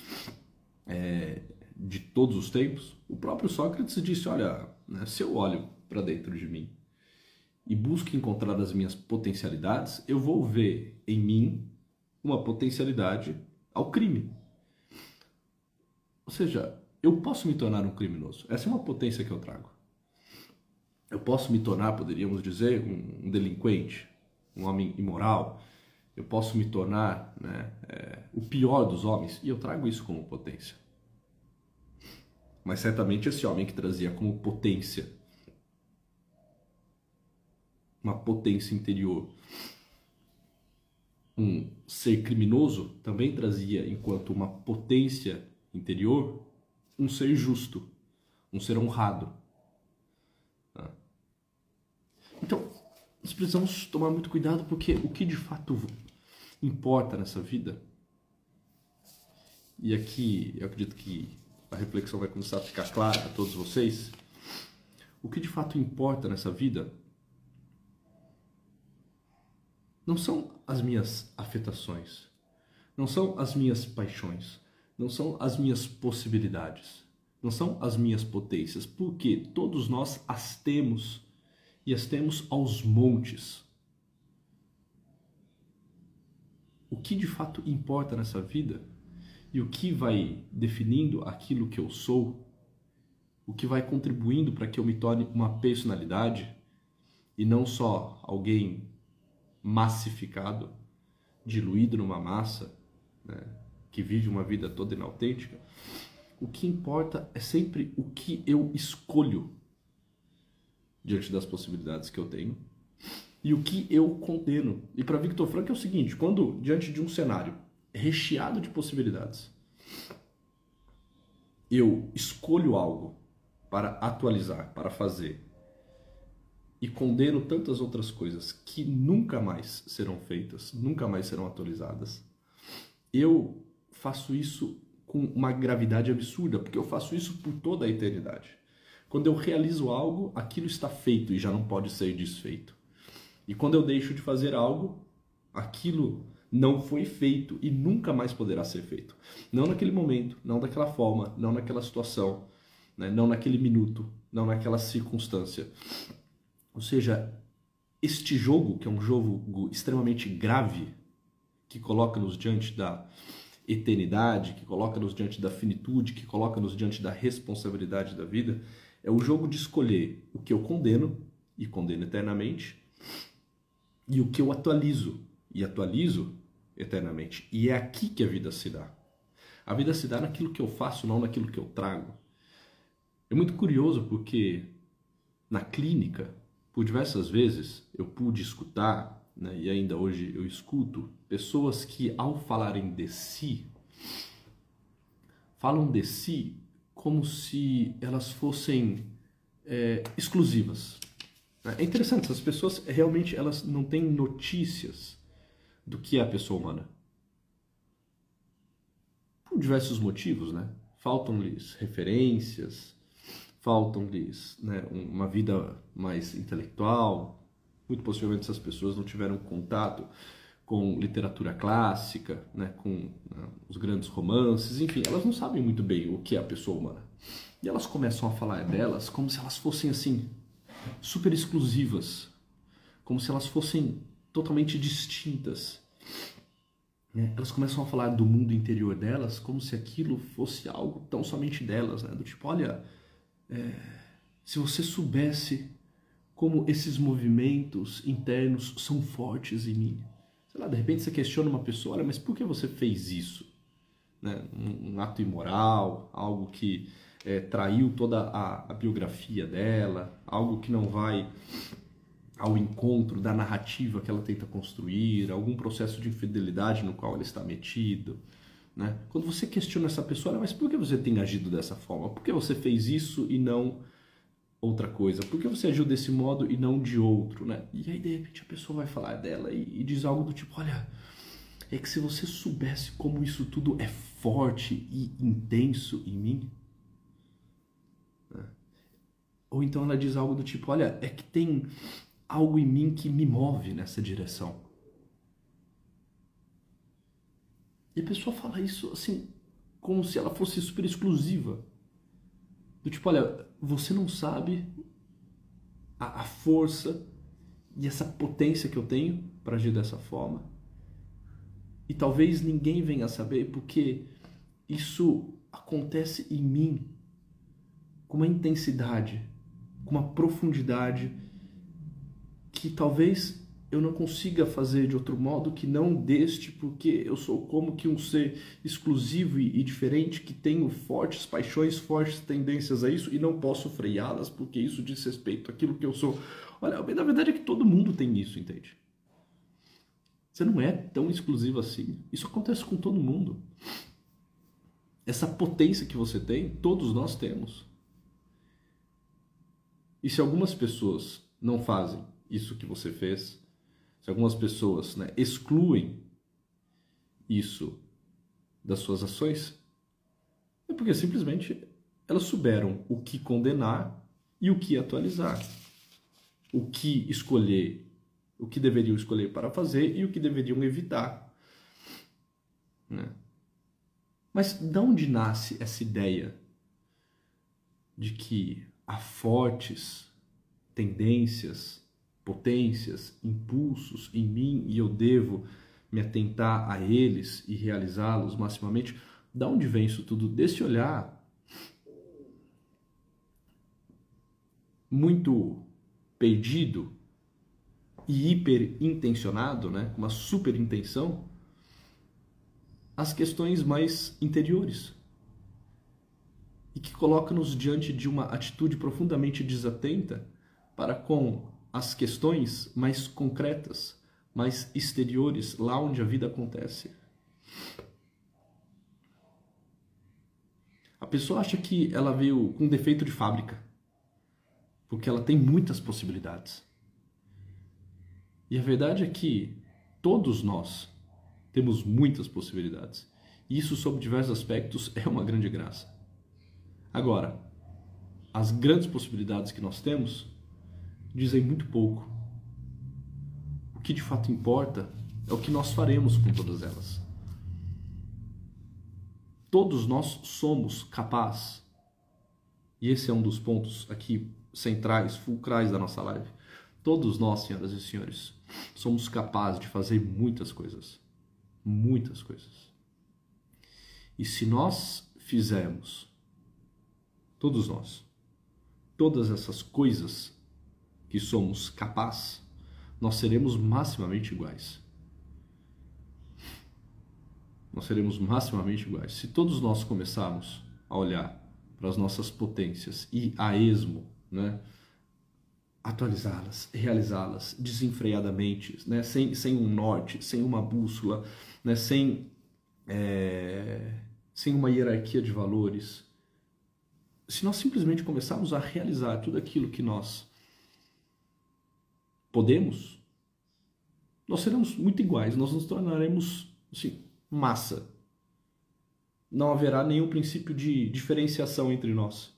é, 0.85 1.41
de 1.79 1.99
todos 1.99 2.35
os 2.35 2.49
tempos, 2.49 2.97
o 3.07 3.15
próprio 3.15 3.49
Sócrates 3.49 4.01
disse: 4.03 4.27
Olha, 4.27 4.67
né, 4.85 5.05
se 5.05 5.23
eu 5.23 5.35
olho 5.37 5.69
para 5.87 6.01
dentro 6.01 6.37
de 6.37 6.45
mim 6.45 6.69
e 7.65 7.75
busco 7.75 8.15
encontrar 8.15 8.59
as 8.59 8.73
minhas 8.73 8.93
potencialidades, 8.93 10.03
eu 10.07 10.19
vou 10.19 10.45
ver 10.45 11.01
em 11.07 11.19
mim 11.19 11.69
uma 12.21 12.43
potencialidade 12.43 13.35
ao 13.73 13.89
crime. 13.91 14.29
Ou 16.25 16.33
seja, 16.33 16.77
eu 17.01 17.17
posso 17.17 17.47
me 17.47 17.53
tornar 17.53 17.85
um 17.85 17.91
criminoso. 17.91 18.45
Essa 18.49 18.67
é 18.67 18.71
uma 18.71 18.83
potência 18.83 19.23
que 19.23 19.31
eu 19.31 19.39
trago. 19.39 19.69
Eu 21.09 21.19
posso 21.19 21.51
me 21.51 21.59
tornar, 21.59 21.93
poderíamos 21.93 22.43
dizer, 22.43 22.83
um, 22.83 23.27
um 23.27 23.31
delinquente, 23.31 24.07
um 24.55 24.65
homem 24.65 24.93
imoral. 24.97 25.61
Eu 26.15 26.23
posso 26.23 26.57
me 26.57 26.65
tornar 26.65 27.33
né, 27.39 27.71
é, 27.87 28.19
o 28.33 28.41
pior 28.41 28.83
dos 28.83 29.05
homens 29.05 29.39
e 29.41 29.49
eu 29.49 29.57
trago 29.57 29.87
isso 29.87 30.03
como 30.03 30.25
potência. 30.25 30.75
Mas 32.69 32.81
certamente 32.81 33.27
esse 33.27 33.47
homem 33.47 33.65
que 33.65 33.73
trazia 33.73 34.11
como 34.11 34.37
potência 34.37 35.11
uma 38.03 38.15
potência 38.15 38.75
interior, 38.75 39.27
um 41.35 41.67
ser 41.87 42.21
criminoso 42.21 42.89
também 43.01 43.33
trazia 43.33 43.87
enquanto 43.87 44.31
uma 44.31 44.47
potência 44.47 45.43
interior 45.73 46.45
um 46.97 47.09
ser 47.09 47.35
justo, 47.35 47.89
um 48.53 48.59
ser 48.59 48.77
honrado. 48.77 49.33
Tá? 50.71 50.91
Então, 52.43 52.71
nós 53.23 53.33
precisamos 53.33 53.87
tomar 53.87 54.11
muito 54.11 54.29
cuidado 54.29 54.63
porque 54.65 54.93
o 54.93 55.09
que 55.09 55.25
de 55.25 55.35
fato 55.35 55.81
importa 56.61 57.17
nessa 57.17 57.41
vida, 57.41 57.81
e 59.79 59.91
aqui 59.95 60.53
eu 60.55 60.67
acredito 60.67 60.95
que 60.95 61.38
a 61.71 61.75
reflexão 61.75 62.19
vai 62.19 62.27
começar 62.27 62.57
a 62.57 62.61
ficar 62.61 62.89
clara 62.91 63.25
a 63.25 63.29
todos 63.29 63.53
vocês, 63.53 64.11
o 65.21 65.29
que 65.29 65.39
de 65.39 65.47
fato 65.47 65.77
importa 65.77 66.27
nessa 66.27 66.51
vida 66.51 66.91
não 70.05 70.17
são 70.17 70.51
as 70.65 70.81
minhas 70.81 71.31
afetações, 71.37 72.27
não 72.97 73.05
são 73.05 73.37
as 73.37 73.53
minhas 73.53 73.85
paixões, 73.85 74.59
não 74.97 75.07
são 75.07 75.37
as 75.39 75.57
minhas 75.57 75.85
possibilidades, 75.85 77.03
não 77.41 77.51
são 77.51 77.77
as 77.81 77.95
minhas 77.95 78.23
potências, 78.23 78.85
porque 78.85 79.37
todos 79.53 79.87
nós 79.87 80.23
as 80.27 80.57
temos 80.57 81.21
e 81.85 81.93
as 81.93 82.05
temos 82.05 82.45
aos 82.49 82.81
montes. 82.81 83.63
O 86.89 86.97
que 86.97 87.15
de 87.15 87.27
fato 87.27 87.61
importa 87.65 88.15
nessa 88.15 88.41
vida 88.41 88.81
e 89.51 89.61
o 89.61 89.67
que 89.67 89.91
vai 89.91 90.43
definindo 90.51 91.23
aquilo 91.23 91.67
que 91.67 91.79
eu 91.79 91.89
sou, 91.89 92.47
o 93.45 93.53
que 93.53 93.65
vai 93.65 93.81
contribuindo 93.81 94.51
para 94.51 94.67
que 94.67 94.79
eu 94.79 94.85
me 94.85 94.93
torne 94.93 95.27
uma 95.33 95.57
personalidade 95.59 96.55
e 97.37 97.45
não 97.45 97.65
só 97.65 98.19
alguém 98.23 98.87
massificado, 99.63 100.69
diluído 101.45 101.97
numa 101.97 102.19
massa, 102.19 102.75
né? 103.25 103.41
que 103.91 104.03
vive 104.03 104.29
uma 104.29 104.43
vida 104.43 104.69
toda 104.69 104.93
inautêntica, 104.93 105.59
o 106.39 106.47
que 106.47 106.67
importa 106.67 107.29
é 107.33 107.39
sempre 107.39 107.93
o 107.97 108.03
que 108.03 108.43
eu 108.45 108.71
escolho 108.73 109.51
diante 111.03 111.31
das 111.31 111.45
possibilidades 111.45 112.09
que 112.09 112.19
eu 112.19 112.27
tenho 112.27 112.55
e 113.43 113.53
o 113.53 113.63
que 113.63 113.87
eu 113.89 114.09
condeno. 114.15 114.83
E 114.95 115.03
para 115.03 115.17
Victor 115.17 115.47
Frank 115.47 115.69
é 115.69 115.73
o 115.73 115.75
seguinte: 115.75 116.15
quando 116.15 116.59
diante 116.61 116.91
de 116.91 117.01
um 117.01 117.09
cenário 117.09 117.55
recheado 117.93 118.61
de 118.61 118.69
possibilidades, 118.69 119.51
eu 121.69 122.09
escolho 122.13 122.75
algo 122.75 123.15
para 123.69 123.89
atualizar, 123.99 124.73
para 124.73 124.89
fazer, 124.89 125.45
e 126.81 126.87
condeno 126.87 127.41
tantas 127.41 127.81
outras 127.81 128.09
coisas 128.09 128.51
que 128.51 128.83
nunca 128.83 129.41
mais 129.41 129.83
serão 129.87 130.17
feitas, 130.19 130.73
nunca 130.73 131.07
mais 131.07 131.25
serão 131.25 131.45
atualizadas, 131.45 132.23
eu 133.13 133.63
faço 133.91 134.35
isso 134.35 134.81
com 135.05 135.25
uma 135.25 135.51
gravidade 135.51 136.11
absurda, 136.11 136.59
porque 136.59 136.77
eu 136.77 136.83
faço 136.83 137.15
isso 137.15 137.39
por 137.39 137.53
toda 137.53 137.85
a 137.85 137.89
eternidade. 137.89 138.49
Quando 139.09 139.25
eu 139.25 139.33
realizo 139.33 139.89
algo, 139.89 140.31
aquilo 140.35 140.67
está 140.67 140.87
feito 140.87 141.33
e 141.33 141.39
já 141.39 141.51
não 141.51 141.67
pode 141.67 141.91
ser 141.91 142.15
desfeito. 142.15 142.75
E 143.47 143.55
quando 143.55 143.73
eu 143.73 143.83
deixo 143.83 144.13
de 144.13 144.21
fazer 144.21 144.53
algo, 144.53 145.03
aquilo 145.51 146.27
não 146.51 146.81
foi 146.81 147.05
feito 147.05 147.59
e 147.61 147.69
nunca 147.69 148.11
mais 148.11 148.33
poderá 148.33 148.63
ser 148.63 148.81
feito. 148.81 149.15
Não 149.51 149.67
naquele 149.67 149.91
momento, 149.91 150.37
não 150.43 150.59
daquela 150.59 150.87
forma, 150.87 151.33
não 151.37 151.51
naquela 151.51 151.81
situação, 151.81 152.45
né? 152.97 153.09
não 153.09 153.27
naquele 153.27 153.57
minuto, 153.57 154.11
não 154.31 154.45
naquela 154.45 154.77
circunstância. 154.77 155.67
Ou 156.73 156.81
seja, 156.81 157.33
este 158.01 158.37
jogo, 158.37 158.77
que 158.77 158.87
é 158.87 158.91
um 158.91 159.01
jogo 159.01 159.69
extremamente 159.71 160.29
grave, 160.29 160.87
que 161.67 161.79
coloca-nos 161.79 162.37
diante 162.37 162.73
da 162.73 163.05
eternidade, 163.67 164.53
que 164.53 164.65
coloca-nos 164.65 165.13
diante 165.13 165.39
da 165.39 165.51
finitude, 165.51 166.13
que 166.13 166.25
coloca-nos 166.25 166.75
diante 166.75 167.01
da 167.01 167.11
responsabilidade 167.11 168.15
da 168.15 168.25
vida, 168.25 168.61
é 169.03 169.11
o 169.11 169.19
jogo 169.19 169.47
de 169.47 169.57
escolher 169.57 170.27
o 170.33 170.39
que 170.39 170.51
eu 170.51 170.61
condeno 170.63 171.17
e 171.57 171.67
condeno 171.67 172.03
eternamente 172.03 172.75
e 174.07 174.19
o 174.19 174.27
que 174.27 174.41
eu 174.41 174.51
atualizo 174.51 175.21
e 175.53 175.63
atualizo 175.63 176.38
eternamente. 176.79 177.47
E 177.51 177.69
é 177.69 177.75
aqui 177.75 178.09
que 178.09 178.23
a 178.23 178.27
vida 178.27 178.51
se 178.51 178.69
dá. 178.69 178.89
A 179.65 179.73
vida 179.73 179.93
se 179.93 180.07
dá 180.07 180.21
naquilo 180.21 180.53
que 180.53 180.61
eu 180.61 180.67
faço, 180.67 181.05
não 181.05 181.19
naquilo 181.19 181.51
que 181.51 181.59
eu 181.59 181.65
trago. 181.65 182.13
É 183.29 183.35
muito 183.35 183.53
curioso 183.53 184.05
porque 184.05 184.63
na 185.49 185.61
clínica, 185.61 186.33
por 186.73 186.85
diversas 186.85 187.29
vezes, 187.29 187.83
eu 187.95 188.05
pude 188.05 188.41
escutar 188.41 189.21
né, 189.35 189.55
e 189.59 189.69
ainda 189.69 189.95
hoje 189.95 190.33
eu 190.35 190.45
escuto 190.45 191.11
pessoas 191.27 191.85
que, 191.85 192.13
ao 192.17 192.39
falarem 192.39 192.91
de 192.91 193.07
si, 193.07 193.67
falam 195.57 195.91
de 195.91 196.03
si 196.03 196.55
como 196.95 197.23
se 197.23 197.93
elas 198.01 198.31
fossem 198.31 199.05
é, 199.65 200.03
exclusivas. 200.17 200.97
É 201.77 201.83
interessante, 201.83 202.25
essas 202.25 202.39
pessoas 202.39 202.83
realmente 202.85 203.35
elas 203.35 203.63
não 203.63 203.83
têm 203.83 204.01
notícias 204.01 205.18
do 205.89 205.97
que 205.97 206.19
é 206.19 206.21
a 206.21 206.27
pessoa 206.27 206.59
humana. 206.59 206.87
Por 209.43 209.59
diversos 209.59 209.99
motivos, 209.99 210.53
né? 210.53 210.69
Faltam-lhes 210.97 211.73
referências, 211.75 212.95
faltam-lhes 213.59 214.57
né, 214.61 214.85
uma 214.91 215.27
vida 215.27 215.75
mais 215.95 216.35
intelectual, 216.35 217.43
muito 217.87 218.03
possivelmente 218.03 218.43
essas 218.43 218.59
pessoas 218.59 218.95
não 218.95 219.03
tiveram 219.03 219.37
contato 219.37 220.05
com 220.65 220.99
literatura 220.99 221.53
clássica, 221.53 222.45
né, 222.53 222.67
com 222.77 223.09
né, 223.35 223.47
os 223.67 223.77
grandes 223.77 224.07
romances, 224.07 224.79
enfim, 224.81 225.01
elas 225.07 225.25
não 225.25 225.33
sabem 225.33 225.63
muito 225.63 225.81
bem 225.81 226.13
o 226.13 226.19
que 226.19 226.35
é 226.35 226.39
a 226.39 226.43
pessoa 226.43 226.77
humana. 226.77 227.03
E 227.63 227.67
elas 227.67 227.87
começam 227.87 228.29
a 228.29 228.31
falar 228.33 228.63
delas 228.63 229.09
como 229.09 229.29
se 229.29 229.39
elas 229.39 229.57
fossem 229.57 229.89
assim 229.89 230.29
super 231.01 231.33
exclusivas, 231.33 232.29
como 233.03 233.19
se 233.19 233.31
elas 233.31 233.47
fossem 233.47 234.03
totalmente 234.39 234.79
distintas. 234.79 235.81
Né? 237.13 237.33
Elas 237.35 237.51
começam 237.51 237.83
a 237.83 237.87
falar 237.87 238.09
do 238.09 238.25
mundo 238.25 238.53
interior 238.53 238.95
delas 238.95 239.37
como 239.37 239.59
se 239.59 239.75
aquilo 239.75 240.17
fosse 240.17 240.69
algo 240.69 241.05
tão 241.09 241.23
somente 241.23 241.63
delas, 241.63 242.03
né? 242.03 242.15
do 242.15 242.23
tipo, 242.23 242.47
olha, 242.47 242.83
é, 243.49 243.71
se 244.45 244.57
você 244.59 244.81
soubesse 244.81 245.69
como 246.33 246.63
esses 246.69 246.97
movimentos 246.97 248.01
internos 248.07 248.73
são 248.77 249.01
fortes 249.01 249.67
em 249.67 249.73
mim. 249.73 250.03
Sei 250.47 250.61
lá, 250.61 250.69
de 250.69 250.77
repente 250.77 251.03
você 251.03 251.11
questiona 251.11 251.49
uma 251.49 251.59
pessoa, 251.59 251.97
olha, 251.97 252.05
mas 252.05 252.17
por 252.17 252.33
que 252.33 252.45
você 252.45 252.65
fez 252.65 253.11
isso? 253.11 253.45
Né? 254.21 254.41
Um, 254.57 254.93
um 254.93 254.99
ato 255.01 255.21
imoral, 255.21 256.09
algo 256.13 256.45
que 256.45 256.87
é, 257.25 257.41
traiu 257.41 257.91
toda 257.91 258.21
a, 258.29 258.71
a 258.71 258.73
biografia 258.73 259.45
dela, 259.45 260.17
algo 260.25 260.61
que 260.61 260.71
não 260.71 260.87
vai 260.87 261.29
ao 262.39 262.57
encontro 262.57 263.19
da 263.19 263.33
narrativa 263.33 263.99
que 263.99 264.09
ela 264.09 264.21
tenta 264.21 264.45
construir, 264.45 265.29
algum 265.29 265.55
processo 265.57 265.99
de 265.99 266.07
infidelidade 266.07 266.83
no 266.83 266.93
qual 266.93 267.13
ela 267.13 267.21
está 267.21 267.43
metido. 267.43 268.17
Né? 268.73 268.97
Quando 269.09 269.25
você 269.25 269.45
questiona 269.45 269.87
essa 269.87 270.01
pessoa, 270.01 270.39
mas 270.39 270.53
por 270.53 270.69
que 270.69 270.77
você 270.77 270.97
tem 270.97 271.19
agido 271.19 271.49
dessa 271.49 271.75
forma? 271.75 272.09
Por 272.09 272.23
que 272.23 272.31
você 272.31 272.55
fez 272.55 272.87
isso 272.87 273.27
e 273.29 273.37
não 273.37 273.81
outra 274.61 274.87
coisa? 274.87 275.21
Por 275.21 275.39
que 275.39 275.49
você 275.49 275.67
agiu 275.67 275.83
desse 275.83 276.11
modo 276.11 276.49
e 276.49 276.55
não 276.55 276.81
de 276.81 276.97
outro, 276.97 277.45
né? 277.45 277.63
E 277.73 277.91
aí 277.91 277.99
de 277.99 278.15
repente 278.15 278.41
a 278.41 278.45
pessoa 278.45 278.77
vai 278.77 278.87
falar 278.87 279.15
dela 279.15 279.51
e, 279.51 279.81
e 279.81 279.83
diz 279.83 280.05
algo 280.05 280.23
do 280.23 280.31
tipo, 280.31 280.61
olha, 280.61 280.87
é 281.69 281.77
que 281.77 281.89
se 281.89 281.99
você 281.99 282.25
soubesse 282.25 282.93
como 282.93 283.21
isso 283.21 283.45
tudo 283.45 283.75
é 283.81 283.87
forte 283.87 284.87
e 284.89 285.11
intenso 285.19 286.01
em 286.05 286.17
mim, 286.17 286.51
né? 288.33 288.45
ou 289.51 289.61
então 289.61 289.83
ela 289.83 289.97
diz 289.97 290.15
algo 290.15 290.35
do 290.35 290.43
tipo, 290.43 290.71
olha, 290.71 290.97
é 291.01 291.09
que 291.09 291.23
tem 291.23 291.67
algo 292.29 292.59
em 292.59 292.65
mim 292.65 292.93
que 292.93 293.09
me 293.09 293.25
move 293.25 293.73
nessa 293.73 293.99
direção. 293.99 294.61
E 297.95 298.01
a 298.01 298.05
pessoa 298.05 298.35
fala 298.35 298.61
isso 298.61 298.91
assim, 298.91 299.33
como 299.81 300.03
se 300.03 300.19
ela 300.19 300.33
fosse 300.33 300.61
super 300.61 300.85
exclusiva 300.85 301.65
Do 302.83 302.89
tipo, 302.89 303.09
olha, 303.09 303.47
você 303.59 303.93
não 303.93 304.07
sabe 304.07 304.65
a, 305.99 306.21
a 306.21 306.23
força 306.23 307.05
e 307.75 307.87
essa 307.87 308.05
potência 308.05 308.69
que 308.69 308.77
eu 308.77 308.85
tenho 308.85 309.23
para 309.43 309.55
agir 309.55 309.73
dessa 309.73 309.97
forma. 309.97 310.43
E 311.87 311.93
talvez 311.93 312.41
ninguém 312.41 312.83
venha 312.83 313.05
a 313.05 313.09
saber 313.09 313.51
porque 313.51 314.05
isso 314.67 315.33
acontece 315.51 316.27
em 316.31 316.41
mim 316.41 316.87
com 318.07 318.17
uma 318.17 318.27
intensidade, 318.27 319.21
com 319.83 319.91
uma 319.91 320.09
profundidade 320.09 321.11
que 322.59 322.69
talvez 322.69 323.47
eu 323.71 323.79
não 323.79 323.93
consiga 323.93 324.45
fazer 324.45 324.85
de 324.85 324.95
outro 324.95 325.17
modo 325.17 325.53
que 325.53 325.65
não 325.65 325.95
deste, 325.95 326.51
porque 326.51 327.03
eu 327.05 327.15
sou 327.15 327.47
como 327.47 327.77
que 327.77 327.87
um 327.87 327.97
ser 327.97 328.37
exclusivo 328.65 329.39
e, 329.39 329.63
diferente, 329.63 330.19
que 330.21 330.33
tenho 330.33 330.67
fortes 330.69 331.25
paixões, 331.25 331.77
fortes 331.77 332.19
tendências 332.19 332.83
a 332.83 332.89
isso 332.89 333.15
e 333.15 333.19
não 333.19 333.39
posso 333.39 333.69
freá-las 333.69 334.29
porque 334.29 334.59
isso 334.59 334.83
diz 334.83 335.05
respeito 335.05 335.49
àquilo 335.49 335.75
que 335.75 335.85
eu 335.85 335.93
sou. 335.93 336.19
Olha, 336.59 336.81
na 336.81 337.03
verdade 337.03 337.29
é 337.29 337.33
que 337.33 337.45
todo 337.45 337.63
mundo 337.63 337.93
tem 337.93 338.19
isso, 338.19 338.37
entende? 338.37 338.75
Você 340.33 340.43
não 340.43 340.59
é 340.59 340.73
tão 340.73 341.09
exclusivo 341.09 341.59
assim. 341.59 342.03
Isso 342.11 342.27
acontece 342.27 342.65
com 342.65 342.75
todo 342.75 342.99
mundo. 342.99 343.41
Essa 345.05 345.27
potência 345.27 345.85
que 345.85 345.95
você 345.95 346.19
tem, 346.19 346.49
todos 346.49 346.93
nós 346.93 347.15
temos. 347.15 347.65
E 350.03 350.09
se 350.09 350.19
algumas 350.19 350.53
pessoas 350.53 351.23
não 351.41 351.61
fazem 351.61 352.03
isso 352.29 352.57
que 352.57 352.65
você 352.65 352.91
fez, 352.91 353.41
se 354.01 354.09
algumas 354.09 354.35
pessoas 354.35 354.95
né, 354.95 355.11
excluem 355.17 356.03
isso 357.27 357.79
das 358.63 358.79
suas 358.79 359.03
ações, 359.03 359.59
é 360.67 360.73
porque 360.73 360.93
simplesmente 360.93 361.67
elas 362.07 362.23
souberam 362.23 362.85
o 362.87 363.01
que 363.01 363.19
condenar 363.19 363.99
e 364.41 364.49
o 364.49 364.59
que 364.59 364.77
atualizar, 364.77 365.39
o 366.53 366.69
que 366.69 367.09
escolher, 367.09 367.85
o 368.37 368.47
que 368.47 368.59
deveriam 368.59 368.95
escolher 368.95 369.31
para 369.31 369.51
fazer 369.51 369.95
e 369.95 370.05
o 370.05 370.11
que 370.11 370.19
deveriam 370.19 370.63
evitar. 370.63 371.33
Né? 372.89 373.13
Mas 374.33 374.53
de 374.53 374.77
onde 374.79 375.07
nasce 375.07 375.61
essa 375.61 375.83
ideia 375.83 376.35
de 377.97 378.13
que 378.13 378.65
há 378.87 378.97
fortes 378.97 380.09
tendências 380.73 381.78
potências, 382.29 383.17
impulsos 383.23 384.11
em 384.13 384.23
mim 384.23 384.63
e 384.67 384.77
eu 384.77 384.87
devo 384.87 385.45
me 385.91 385.99
atentar 385.99 386.69
a 386.69 386.79
eles 386.79 387.43
e 387.47 387.55
realizá-los 387.55 388.35
maximamente. 388.35 388.95
Da 389.33 389.47
onde 389.47 389.65
vem 389.65 389.87
isso 389.87 390.03
tudo? 390.03 390.29
Desse 390.29 390.63
olhar 390.63 391.19
muito 394.91 395.65
perdido 396.19 396.93
e 398.07 398.31
hiper 398.31 398.77
intencionado, 398.79 399.71
né, 399.71 399.91
uma 399.97 400.09
super 400.09 400.55
intenção, 400.55 401.23
as 402.95 403.11
questões 403.11 403.63
mais 403.63 404.15
interiores 404.21 404.93
e 406.75 406.79
que 406.79 406.91
coloca-nos 406.91 407.57
diante 407.57 407.91
de 407.91 408.07
uma 408.07 408.25
atitude 408.25 408.77
profundamente 408.77 409.43
desatenta 409.43 410.27
para 410.75 410.93
com 410.93 411.58
as 411.71 411.93
questões 411.93 412.73
mais 412.75 413.07
concretas, 413.07 413.99
mais 414.33 414.71
exteriores, 414.75 415.57
lá 415.57 415.79
onde 415.79 416.01
a 416.01 416.05
vida 416.05 416.27
acontece. 416.27 416.91
A 420.99 421.05
pessoa 421.05 421.39
acha 421.39 421.57
que 421.57 421.93
ela 421.93 422.11
veio 422.11 422.53
com 422.53 422.67
defeito 422.67 423.05
de 423.05 423.11
fábrica, 423.11 423.57
porque 424.87 425.07
ela 425.07 425.21
tem 425.21 425.37
muitas 425.37 425.79
possibilidades. 425.79 426.63
E 428.49 428.57
a 428.57 428.61
verdade 428.61 429.03
é 429.03 429.09
que 429.09 429.61
todos 430.01 430.41
nós 430.43 430.89
temos 431.51 431.83
muitas 431.83 432.27
possibilidades. 432.27 433.09
E 433.49 433.57
isso, 433.57 433.75
sob 433.75 433.99
diversos 433.99 434.37
aspectos, 434.37 434.91
é 434.95 435.07
uma 435.07 435.23
grande 435.23 435.49
graça. 435.49 435.87
Agora, 436.93 437.39
as 438.33 438.51
grandes 438.51 438.87
possibilidades 438.87 439.51
que 439.51 439.61
nós 439.61 439.81
temos 439.81 440.27
dizem 441.13 441.43
muito 441.43 441.65
pouco. 441.67 442.07
O 443.75 443.79
que 443.79 443.93
de 443.93 444.01
fato 444.01 444.31
importa 444.31 444.89
é 445.27 445.33
o 445.33 445.39
que 445.39 445.51
nós 445.51 445.71
faremos 445.71 446.17
com 446.17 446.31
todas 446.33 446.61
elas. 446.61 447.01
Todos 449.49 449.87
nós 449.87 450.19
somos 450.23 450.83
capazes, 450.83 451.63
e 452.81 452.89
esse 452.89 453.09
é 453.09 453.13
um 453.13 453.21
dos 453.21 453.39
pontos 453.39 453.87
aqui 453.89 454.31
centrais, 454.53 455.15
fulcrais 455.15 455.71
da 455.71 455.79
nossa 455.79 456.01
live. 456.01 456.29
Todos 456.83 457.19
nós, 457.19 457.41
senhoras 457.41 457.71
e 457.71 457.81
senhores, 457.81 458.33
somos 458.73 459.09
capazes 459.09 459.59
de 459.59 459.67
fazer 459.67 459.99
muitas 459.99 460.51
coisas. 460.51 460.99
Muitas 461.65 462.23
coisas. 462.23 462.69
E 464.17 464.23
se 464.23 464.45
nós 464.45 465.09
fizermos, 465.17 466.09
todos 467.37 467.67
nós, 467.67 468.05
todas 468.97 469.29
essas 469.29 469.61
coisas 469.61 470.33
que 471.09 471.19
somos 471.19 471.69
capazes, 471.69 472.41
nós 473.01 473.15
seremos 473.15 473.57
maximamente 473.57 474.33
iguais. 474.33 474.79
Nós 477.73 477.85
seremos 477.85 478.17
maximamente 478.17 478.87
iguais. 478.87 479.13
Se 479.13 479.27
todos 479.27 479.61
nós 479.61 479.83
começarmos 479.83 480.63
a 480.89 480.97
olhar 480.97 481.39
para 481.77 481.89
as 481.89 481.97
nossas 481.97 482.29
potências 482.29 483.07
e 483.11 483.33
a 483.37 483.55
esmo, 483.57 484.05
né, 484.31 484.59
atualizá-las, 485.83 486.69
realizá-las 486.73 487.55
desenfreadamente, 487.57 488.77
né, 488.85 489.01
sem, 489.01 489.33
sem 489.33 489.55
um 489.57 489.67
norte, 489.67 490.23
sem 490.23 490.43
uma 490.43 490.61
bússola, 490.61 491.25
né, 491.63 491.75
sem, 491.75 492.27
é, 492.85 493.93
sem 494.33 494.53
uma 494.53 494.69
hierarquia 494.69 495.21
de 495.21 495.31
valores, 495.31 496.03
se 497.27 497.45
nós 497.45 497.55
simplesmente 497.55 498.03
começarmos 498.03 498.51
a 498.53 498.59
realizar 498.59 499.17
tudo 499.17 499.37
aquilo 499.37 499.69
que 499.69 499.81
nós 499.81 500.28
podemos, 502.31 502.99
nós 504.27 504.41
seremos 504.41 504.75
muito 504.75 505.01
iguais, 505.01 505.35
nós 505.35 505.51
nos 505.51 505.65
tornaremos 505.65 506.53
assim, 506.71 507.03
massa. 507.29 507.89
Não 509.31 509.51
haverá 509.51 509.83
nenhum 509.83 510.07
princípio 510.07 510.53
de 510.53 510.89
diferenciação 510.89 511.71
entre 511.71 511.93
nós. 511.93 512.37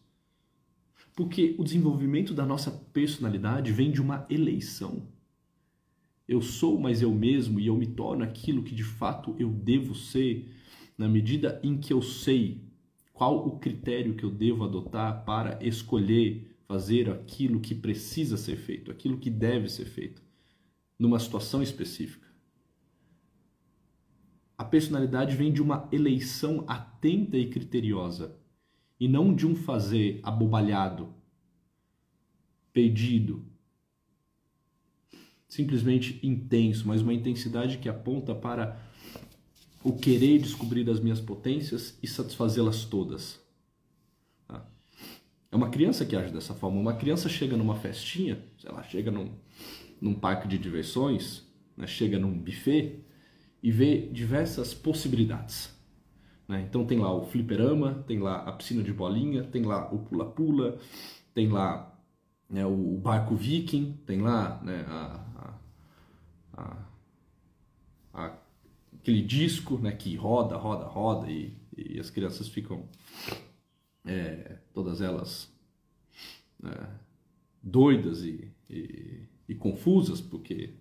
Porque 1.16 1.56
o 1.58 1.64
desenvolvimento 1.64 2.34
da 2.34 2.46
nossa 2.46 2.72
personalidade 2.72 3.72
vem 3.72 3.92
de 3.92 4.02
uma 4.02 4.26
eleição. 4.30 5.08
Eu 6.28 6.42
sou 6.42 6.80
mais 6.80 7.02
eu 7.02 7.14
mesmo 7.14 7.60
e 7.60 7.68
eu 7.68 7.76
me 7.76 7.88
torno 7.88 8.24
aquilo 8.24 8.64
que 8.64 8.74
de 8.74 8.84
fato 8.84 9.36
eu 9.38 9.50
devo 9.50 9.94
ser, 9.94 10.50
na 10.98 11.10
medida 11.10 11.60
em 11.62 11.78
que 11.78 11.92
eu 11.92 12.02
sei 12.02 12.64
qual 13.12 13.46
o 13.46 13.60
critério 13.60 14.16
que 14.16 14.24
eu 14.24 14.32
devo 14.32 14.64
adotar 14.64 15.26
para 15.26 15.62
escolher 15.66 16.51
fazer 16.72 17.10
aquilo 17.10 17.60
que 17.60 17.76
precisa 17.76 18.38
ser 18.38 18.56
feito, 18.56 18.90
aquilo 18.90 19.18
que 19.18 19.30
deve 19.30 19.68
ser 19.68 19.84
feito, 19.84 20.24
numa 20.98 21.20
situação 21.20 21.62
específica. 21.62 22.26
A 24.58 24.64
personalidade 24.64 25.36
vem 25.36 25.52
de 25.52 25.62
uma 25.62 25.90
eleição 25.92 26.64
atenta 26.66 27.38
e 27.38 27.50
criteriosa, 27.50 28.40
e 28.98 29.06
não 29.06 29.36
de 29.36 29.46
um 29.46 29.54
fazer 29.54 30.22
abobalhado, 30.24 31.14
perdido, 32.72 33.46
simplesmente 35.50 36.26
intenso, 36.26 36.88
mas 36.88 37.02
uma 37.02 37.14
intensidade 37.14 37.80
que 37.80 37.90
aponta 37.90 38.34
para 38.34 38.82
o 39.84 39.92
querer 39.92 40.40
descobrir 40.40 40.90
as 40.90 41.02
minhas 41.02 41.20
potências 41.20 42.00
e 42.02 42.08
satisfazê-las 42.08 42.86
todas. 42.86 43.42
É 45.52 45.56
uma 45.56 45.70
criança 45.70 46.06
que 46.06 46.16
age 46.16 46.32
dessa 46.32 46.54
forma. 46.54 46.80
Uma 46.80 46.94
criança 46.94 47.28
chega 47.28 47.58
numa 47.58 47.76
festinha, 47.76 48.42
sei 48.58 48.72
lá, 48.72 48.82
chega 48.84 49.12
num, 49.12 49.32
num 50.00 50.14
parque 50.14 50.48
de 50.48 50.58
diversões, 50.58 51.46
né, 51.76 51.86
chega 51.86 52.18
num 52.18 52.32
buffet 52.32 53.04
e 53.62 53.70
vê 53.70 54.08
diversas 54.08 54.74
possibilidades. 54.74 55.78
Né? 56.48 56.66
Então 56.68 56.86
tem 56.86 57.00
lá 57.00 57.14
o 57.14 57.26
fliperama, 57.26 58.04
tem 58.08 58.20
lá 58.20 58.44
a 58.44 58.52
piscina 58.54 58.82
de 58.82 58.94
bolinha, 58.94 59.44
tem 59.44 59.64
lá 59.64 59.94
o 59.94 60.00
pula-pula, 60.00 60.80
tem 61.34 61.50
lá 61.50 61.98
né, 62.50 62.66
o 62.66 62.98
barco 62.98 63.36
viking, 63.36 64.00
tem 64.06 64.22
lá 64.22 64.62
né, 64.64 64.86
a, 64.88 65.58
a, 66.54 66.78
a, 68.14 68.38
aquele 68.94 69.22
disco 69.22 69.78
né, 69.78 69.92
que 69.92 70.16
roda, 70.16 70.56
roda, 70.56 70.86
roda 70.86 71.30
e, 71.30 71.58
e 71.78 72.00
as 72.00 72.10
crianças 72.10 72.48
ficam 72.48 72.86
é, 74.06 74.58
todas 74.74 75.02
elas 75.02 75.52
é, 76.64 76.88
doidas 77.62 78.24
e, 78.24 78.52
e, 78.70 79.24
e, 79.48 79.56
confusas, 79.56 80.22
porque 80.22 80.76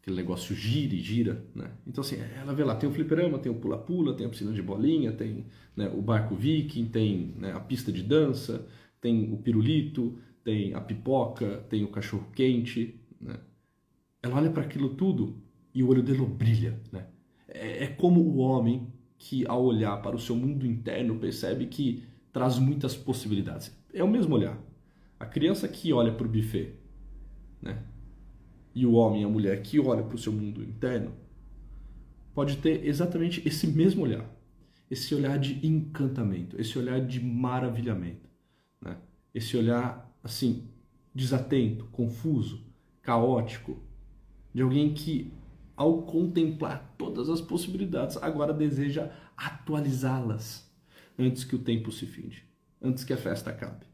aquele 0.00 0.16
negócio 0.16 0.54
gira 0.54 0.94
e 0.94 1.00
gira, 1.00 1.44
né? 1.54 1.70
Então, 1.86 2.02
assim, 2.02 2.16
ela 2.16 2.54
vê 2.54 2.64
lá, 2.64 2.74
tem 2.74 2.88
o 2.88 2.92
fliperama, 2.92 3.38
tem 3.38 3.50
o 3.50 3.56
pula-pula, 3.56 4.14
tem 4.14 4.26
a 4.26 4.28
piscina 4.28 4.52
de 4.52 4.62
bolinha, 4.62 5.12
tem 5.12 5.46
né, 5.76 5.88
o 5.94 6.02
barco 6.02 6.34
viking, 6.34 6.86
tem 6.86 7.34
né, 7.38 7.52
a 7.52 7.60
pista 7.60 7.92
de 7.92 8.02
dança, 8.02 8.66
tem 9.00 9.32
o 9.32 9.36
pirulito, 9.36 10.18
tem 10.44 10.74
a 10.74 10.80
pipoca, 10.80 11.64
tem 11.68 11.84
o 11.84 11.88
cachorro 11.88 12.26
quente, 12.34 13.00
né? 13.20 13.38
Ela 14.22 14.36
olha 14.36 14.50
para 14.50 14.62
aquilo 14.62 14.90
tudo 14.90 15.42
e 15.74 15.82
o 15.82 15.88
olho 15.88 16.02
dela 16.02 16.26
brilha, 16.26 16.80
né? 16.92 17.06
É, 17.48 17.84
é 17.84 17.86
como 17.86 18.20
o 18.20 18.38
homem 18.38 18.92
que 19.18 19.46
ao 19.46 19.64
olhar 19.64 20.00
para 20.02 20.16
o 20.16 20.18
seu 20.18 20.34
mundo 20.34 20.66
interno 20.66 21.18
percebe 21.18 21.66
que 21.66 22.04
traz 22.32 22.58
muitas 22.58 22.96
possibilidades. 22.96 23.76
É 23.92 24.02
o 24.02 24.08
mesmo 24.08 24.34
olhar. 24.34 24.58
A 25.20 25.26
criança 25.26 25.68
que 25.68 25.92
olha 25.92 26.12
para 26.12 26.26
o 26.26 26.30
buffet, 26.30 26.74
né? 27.60 27.82
E 28.74 28.86
o 28.86 28.94
homem 28.94 29.22
e 29.22 29.24
a 29.24 29.28
mulher 29.28 29.62
que 29.62 29.78
olha 29.78 30.02
para 30.02 30.16
o 30.16 30.18
seu 30.18 30.32
mundo 30.32 30.62
interno 30.62 31.12
pode 32.34 32.56
ter 32.56 32.86
exatamente 32.86 33.46
esse 33.46 33.66
mesmo 33.66 34.02
olhar, 34.02 34.24
esse 34.90 35.14
olhar 35.14 35.38
de 35.38 35.64
encantamento, 35.66 36.58
esse 36.58 36.78
olhar 36.78 37.00
de 37.00 37.20
maravilhamento, 37.22 38.28
né? 38.80 38.96
Esse 39.34 39.56
olhar 39.56 40.10
assim 40.24 40.68
desatento, 41.14 41.84
confuso, 41.92 42.64
caótico, 43.02 43.78
de 44.54 44.62
alguém 44.62 44.94
que 44.94 45.30
ao 45.76 46.02
contemplar 46.02 46.94
todas 46.96 47.28
as 47.28 47.40
possibilidades 47.40 48.16
agora 48.16 48.52
deseja 48.54 49.10
atualizá-las 49.36 50.71
antes 51.18 51.44
que 51.44 51.56
o 51.56 51.58
tempo 51.58 51.90
se 51.92 52.06
finde, 52.06 52.44
antes 52.80 53.04
que 53.04 53.12
a 53.12 53.16
festa 53.16 53.50
acabe. 53.50 53.86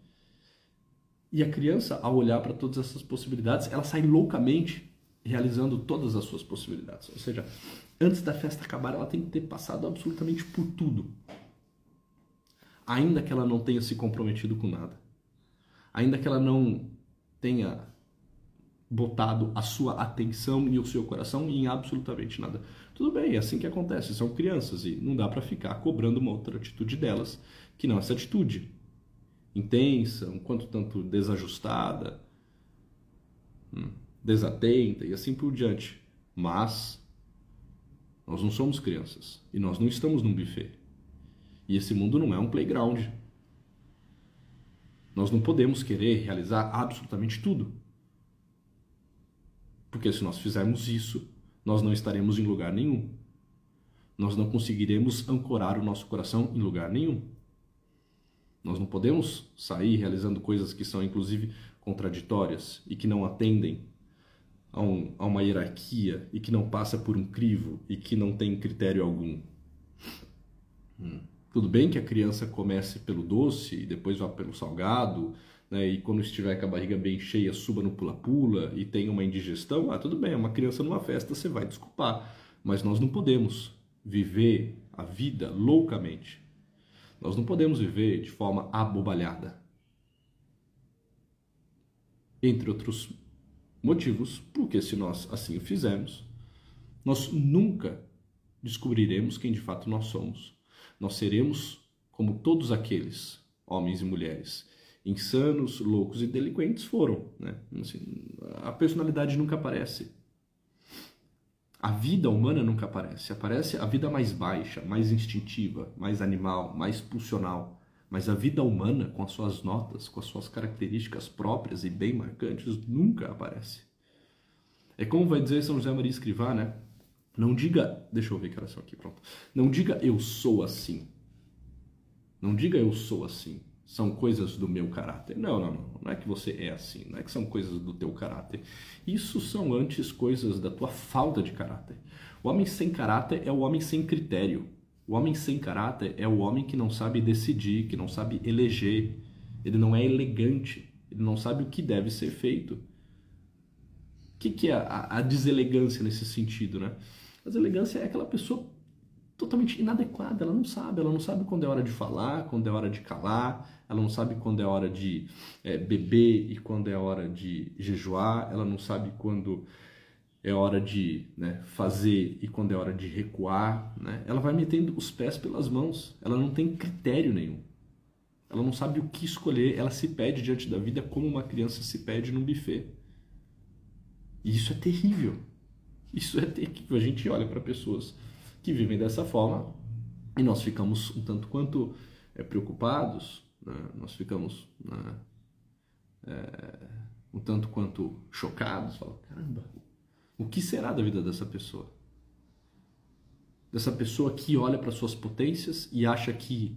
E 1.30 1.42
a 1.42 1.50
criança, 1.50 2.00
ao 2.02 2.16
olhar 2.16 2.40
para 2.40 2.54
todas 2.54 2.78
essas 2.78 3.02
possibilidades, 3.02 3.70
ela 3.70 3.84
sai 3.84 4.02
loucamente 4.02 4.90
realizando 5.24 5.78
todas 5.78 6.16
as 6.16 6.24
suas 6.24 6.42
possibilidades. 6.42 7.08
Ou 7.10 7.18
seja, 7.18 7.44
antes 8.00 8.22
da 8.22 8.32
festa 8.32 8.64
acabar, 8.64 8.94
ela 8.94 9.06
tem 9.06 9.20
que 9.20 9.30
ter 9.30 9.42
passado 9.42 9.86
absolutamente 9.86 10.44
por 10.44 10.66
tudo. 10.68 11.12
Ainda 12.86 13.22
que 13.22 13.30
ela 13.30 13.44
não 13.44 13.60
tenha 13.60 13.82
se 13.82 13.94
comprometido 13.94 14.56
com 14.56 14.68
nada. 14.68 14.98
Ainda 15.92 16.16
que 16.16 16.26
ela 16.26 16.40
não 16.40 16.90
tenha 17.40 17.86
botado 18.90 19.52
a 19.54 19.60
sua 19.60 19.94
atenção 20.00 20.66
e 20.68 20.78
o 20.78 20.84
seu 20.84 21.04
coração 21.04 21.48
em 21.50 21.66
absolutamente 21.66 22.40
nada. 22.40 22.62
Tudo 22.94 23.12
bem, 23.12 23.34
é 23.34 23.38
assim 23.38 23.58
que 23.58 23.66
acontece, 23.66 24.14
são 24.14 24.34
crianças 24.34 24.84
e 24.84 24.96
não 24.96 25.14
dá 25.14 25.28
para 25.28 25.42
ficar 25.42 25.74
cobrando 25.76 26.18
uma 26.18 26.30
outra 26.30 26.56
atitude 26.56 26.96
delas 26.96 27.40
que 27.76 27.86
não 27.86 27.98
essa 27.98 28.12
atitude 28.12 28.70
intensa, 29.54 30.28
um 30.30 30.38
quanto 30.38 30.66
tanto 30.66 31.02
desajustada, 31.02 32.20
hum, 33.74 33.90
desatenta 34.22 35.04
e 35.04 35.12
assim 35.12 35.34
por 35.34 35.52
diante. 35.52 36.00
Mas 36.34 37.02
nós 38.26 38.42
não 38.42 38.50
somos 38.50 38.78
crianças 38.78 39.42
e 39.52 39.58
nós 39.58 39.78
não 39.78 39.88
estamos 39.88 40.22
num 40.22 40.34
buffet. 40.34 40.72
E 41.68 41.76
esse 41.76 41.92
mundo 41.92 42.18
não 42.18 42.32
é 42.32 42.38
um 42.38 42.48
playground. 42.48 43.06
Nós 45.14 45.30
não 45.30 45.40
podemos 45.40 45.82
querer 45.82 46.24
realizar 46.24 46.70
absolutamente 46.72 47.42
tudo. 47.42 47.72
Porque 49.98 50.12
se 50.12 50.22
nós 50.22 50.38
fizermos 50.38 50.86
isso, 50.86 51.28
nós 51.64 51.82
não 51.82 51.92
estaremos 51.92 52.38
em 52.38 52.44
lugar 52.44 52.72
nenhum. 52.72 53.10
Nós 54.16 54.36
não 54.36 54.48
conseguiremos 54.48 55.28
ancorar 55.28 55.76
o 55.76 55.82
nosso 55.82 56.06
coração 56.06 56.52
em 56.54 56.60
lugar 56.60 56.88
nenhum. 56.88 57.22
Nós 58.62 58.78
não 58.78 58.86
podemos 58.86 59.50
sair 59.56 59.96
realizando 59.96 60.40
coisas 60.40 60.72
que 60.72 60.84
são, 60.84 61.02
inclusive, 61.02 61.52
contraditórias 61.80 62.80
e 62.86 62.94
que 62.94 63.08
não 63.08 63.24
atendem 63.24 63.88
a, 64.72 64.80
um, 64.80 65.16
a 65.18 65.26
uma 65.26 65.42
hierarquia 65.42 66.28
e 66.32 66.38
que 66.38 66.52
não 66.52 66.70
passa 66.70 66.96
por 66.96 67.16
um 67.16 67.26
crivo 67.26 67.80
e 67.88 67.96
que 67.96 68.14
não 68.14 68.36
tem 68.36 68.60
critério 68.60 69.02
algum. 69.02 69.40
Hum. 71.00 71.22
Tudo 71.50 71.68
bem 71.68 71.90
que 71.90 71.98
a 71.98 72.04
criança 72.04 72.46
comece 72.46 73.00
pelo 73.00 73.24
doce 73.24 73.74
e 73.74 73.84
depois 73.84 74.16
vá 74.16 74.28
pelo 74.28 74.54
salgado, 74.54 75.34
né, 75.70 75.86
e 75.86 76.00
quando 76.00 76.20
estiver 76.22 76.56
com 76.56 76.66
a 76.66 76.68
barriga 76.68 76.96
bem 76.96 77.20
cheia, 77.20 77.52
suba 77.52 77.82
no 77.82 77.90
pula-pula 77.90 78.72
e 78.74 78.84
tenha 78.84 79.10
uma 79.10 79.22
indigestão, 79.22 79.90
ah, 79.90 79.98
tudo 79.98 80.16
bem, 80.16 80.32
é 80.32 80.36
uma 80.36 80.50
criança 80.50 80.82
numa 80.82 81.00
festa, 81.00 81.34
você 81.34 81.48
vai 81.48 81.66
desculpar. 81.66 82.34
Mas 82.64 82.82
nós 82.82 82.98
não 82.98 83.08
podemos 83.08 83.74
viver 84.04 84.76
a 84.92 85.04
vida 85.04 85.50
loucamente. 85.50 86.42
Nós 87.20 87.36
não 87.36 87.44
podemos 87.44 87.80
viver 87.80 88.22
de 88.22 88.30
forma 88.30 88.68
abobalhada. 88.72 89.60
Entre 92.42 92.70
outros 92.70 93.10
motivos, 93.82 94.38
porque 94.52 94.80
se 94.80 94.96
nós 94.96 95.28
assim 95.30 95.56
o 95.56 95.60
fizermos, 95.60 96.24
nós 97.04 97.30
nunca 97.32 98.00
descobriremos 98.62 99.36
quem 99.36 99.52
de 99.52 99.60
fato 99.60 99.90
nós 99.90 100.06
somos. 100.06 100.56
Nós 100.98 101.14
seremos 101.14 101.80
como 102.10 102.38
todos 102.38 102.72
aqueles 102.72 103.44
homens 103.66 104.00
e 104.00 104.04
mulheres 104.04 104.66
insanos, 105.08 105.80
loucos 105.80 106.22
e 106.22 106.26
delinquentes 106.26 106.84
foram. 106.84 107.30
Né? 107.38 107.54
Assim, 107.80 108.26
a 108.62 108.70
personalidade 108.70 109.36
nunca 109.36 109.54
aparece. 109.54 110.14
A 111.80 111.92
vida 111.92 112.28
humana 112.28 112.62
nunca 112.62 112.86
aparece. 112.86 113.32
Aparece 113.32 113.78
a 113.78 113.86
vida 113.86 114.10
mais 114.10 114.32
baixa, 114.32 114.82
mais 114.82 115.10
instintiva, 115.10 115.92
mais 115.96 116.20
animal, 116.20 116.76
mais 116.76 117.00
pulsional. 117.00 117.80
Mas 118.10 118.28
a 118.28 118.34
vida 118.34 118.62
humana, 118.62 119.06
com 119.06 119.22
as 119.22 119.32
suas 119.32 119.62
notas, 119.62 120.08
com 120.08 120.20
as 120.20 120.26
suas 120.26 120.48
características 120.48 121.28
próprias 121.28 121.84
e 121.84 121.90
bem 121.90 122.12
marcantes, 122.12 122.86
nunca 122.86 123.30
aparece. 123.30 123.82
É 124.96 125.04
como 125.04 125.26
vai 125.26 125.40
dizer 125.40 125.62
São 125.62 125.76
José 125.76 125.92
Maria 125.92 126.10
Escrivá, 126.10 126.52
né? 126.52 126.74
Não 127.36 127.54
diga, 127.54 128.06
deixa 128.12 128.34
eu 128.34 128.38
ver 128.38 128.48
que 128.48 128.58
oração 128.58 128.82
aqui, 128.82 128.96
pronto. 128.96 129.22
Não 129.54 129.70
diga 129.70 129.98
eu 130.02 130.18
sou 130.18 130.62
assim. 130.62 131.08
Não 132.42 132.54
diga 132.56 132.76
eu 132.76 132.92
sou 132.92 133.24
assim 133.24 133.62
são 133.88 134.10
coisas 134.10 134.58
do 134.58 134.68
meu 134.68 134.88
caráter. 134.88 135.34
Não, 135.34 135.58
não, 135.58 135.72
não. 135.72 136.00
Não 136.02 136.12
é 136.12 136.14
que 136.14 136.28
você 136.28 136.50
é 136.60 136.68
assim. 136.68 137.06
Não 137.08 137.18
é 137.18 137.22
que 137.22 137.30
são 137.30 137.46
coisas 137.46 137.80
do 137.80 137.94
teu 137.94 138.12
caráter. 138.12 138.60
Isso 139.06 139.40
são 139.40 139.72
antes 139.72 140.12
coisas 140.12 140.60
da 140.60 140.70
tua 140.70 140.88
falta 140.88 141.42
de 141.42 141.52
caráter. 141.52 141.96
O 142.42 142.50
homem 142.50 142.66
sem 142.66 142.90
caráter 142.90 143.42
é 143.46 143.50
o 143.50 143.60
homem 143.60 143.80
sem 143.80 144.04
critério. 144.04 144.68
O 145.06 145.14
homem 145.14 145.34
sem 145.34 145.58
caráter 145.58 146.14
é 146.18 146.28
o 146.28 146.36
homem 146.36 146.64
que 146.64 146.76
não 146.76 146.90
sabe 146.90 147.18
decidir, 147.18 147.88
que 147.88 147.96
não 147.96 148.06
sabe 148.06 148.42
eleger. 148.44 149.16
Ele 149.64 149.78
não 149.78 149.96
é 149.96 150.04
elegante. 150.04 150.92
Ele 151.10 151.22
não 151.22 151.38
sabe 151.38 151.62
o 151.62 151.68
que 151.68 151.80
deve 151.80 152.10
ser 152.10 152.30
feito. 152.30 152.74
O 152.74 154.38
que, 154.38 154.50
que 154.50 154.68
é 154.68 154.74
a, 154.74 155.16
a 155.16 155.22
deselegância 155.22 156.04
nesse 156.04 156.26
sentido, 156.26 156.78
né? 156.78 156.94
A 157.42 157.48
deselegância 157.48 158.00
é 158.00 158.04
aquela 158.04 158.26
pessoa 158.26 158.66
totalmente 159.38 159.80
inadequada, 159.80 160.44
ela 160.44 160.52
não 160.52 160.64
sabe, 160.64 161.00
ela 161.00 161.12
não 161.12 161.20
sabe 161.20 161.44
quando 161.44 161.64
é 161.64 161.68
hora 161.68 161.82
de 161.82 161.92
falar, 161.92 162.46
quando 162.48 162.66
é 162.66 162.72
hora 162.72 162.90
de 162.90 163.00
calar, 163.00 163.77
ela 163.88 164.00
não 164.00 164.08
sabe 164.08 164.34
quando 164.34 164.60
é 164.60 164.66
hora 164.66 164.88
de 164.88 165.26
é, 165.64 165.78
beber 165.78 166.50
e 166.50 166.58
quando 166.58 166.88
é 166.88 166.96
hora 166.96 167.28
de 167.28 167.72
jejuar, 167.78 168.50
ela 168.52 168.64
não 168.64 168.78
sabe 168.78 169.12
quando 169.16 169.64
é 170.42 170.52
hora 170.52 170.80
de 170.80 171.26
né, 171.36 171.62
fazer 171.64 172.38
e 172.40 172.48
quando 172.48 172.72
é 172.72 172.76
hora 172.76 172.92
de 172.92 173.06
recuar, 173.06 173.94
né? 173.98 174.22
ela 174.26 174.40
vai 174.40 174.52
metendo 174.52 174.94
os 174.96 175.10
pés 175.10 175.38
pelas 175.38 175.68
mãos, 175.68 176.16
ela 176.20 176.36
não 176.36 176.50
tem 176.50 176.76
critério 176.76 177.32
nenhum, 177.32 177.60
ela 178.50 178.62
não 178.62 178.72
sabe 178.72 179.00
o 179.00 179.08
que 179.08 179.24
escolher, 179.24 179.76
ela 179.76 179.90
se 179.90 180.08
pede 180.08 180.42
diante 180.42 180.68
da 180.68 180.78
vida 180.78 181.02
como 181.02 181.26
uma 181.26 181.42
criança 181.42 181.82
se 181.82 182.00
pede 182.00 182.30
num 182.30 182.44
buffet. 182.44 182.86
E 184.44 184.54
isso 184.54 184.72
é 184.72 184.76
terrível, 184.76 185.36
isso 186.14 186.38
é 186.38 186.46
terrível, 186.46 186.96
a 186.96 187.00
gente 187.00 187.28
olha 187.28 187.46
para 187.46 187.60
pessoas 187.60 188.14
que 188.62 188.72
vivem 188.72 188.98
dessa 188.98 189.24
forma 189.24 189.74
e 190.36 190.42
nós 190.42 190.62
ficamos 190.62 191.14
um 191.16 191.22
tanto 191.22 191.48
quanto 191.48 191.94
é, 192.34 192.42
preocupados, 192.42 193.47
né? 193.68 193.88
nós 193.94 194.14
ficamos 194.14 194.68
né, 194.84 195.14
é, 196.26 196.88
um 197.32 197.40
tanto 197.40 197.68
quanto 197.68 198.20
chocados, 198.30 198.96
falamos, 198.96 199.20
caramba, 199.28 199.64
o 200.36 200.46
que 200.46 200.60
será 200.62 200.92
da 200.92 201.02
vida 201.02 201.22
dessa 201.22 201.44
pessoa? 201.44 201.90
Dessa 203.72 203.92
pessoa 203.92 204.32
que 204.32 204.56
olha 204.56 204.78
para 204.78 204.90
suas 204.90 205.14
potências 205.14 205.88
e 205.92 206.06
acha 206.06 206.32
que 206.32 206.76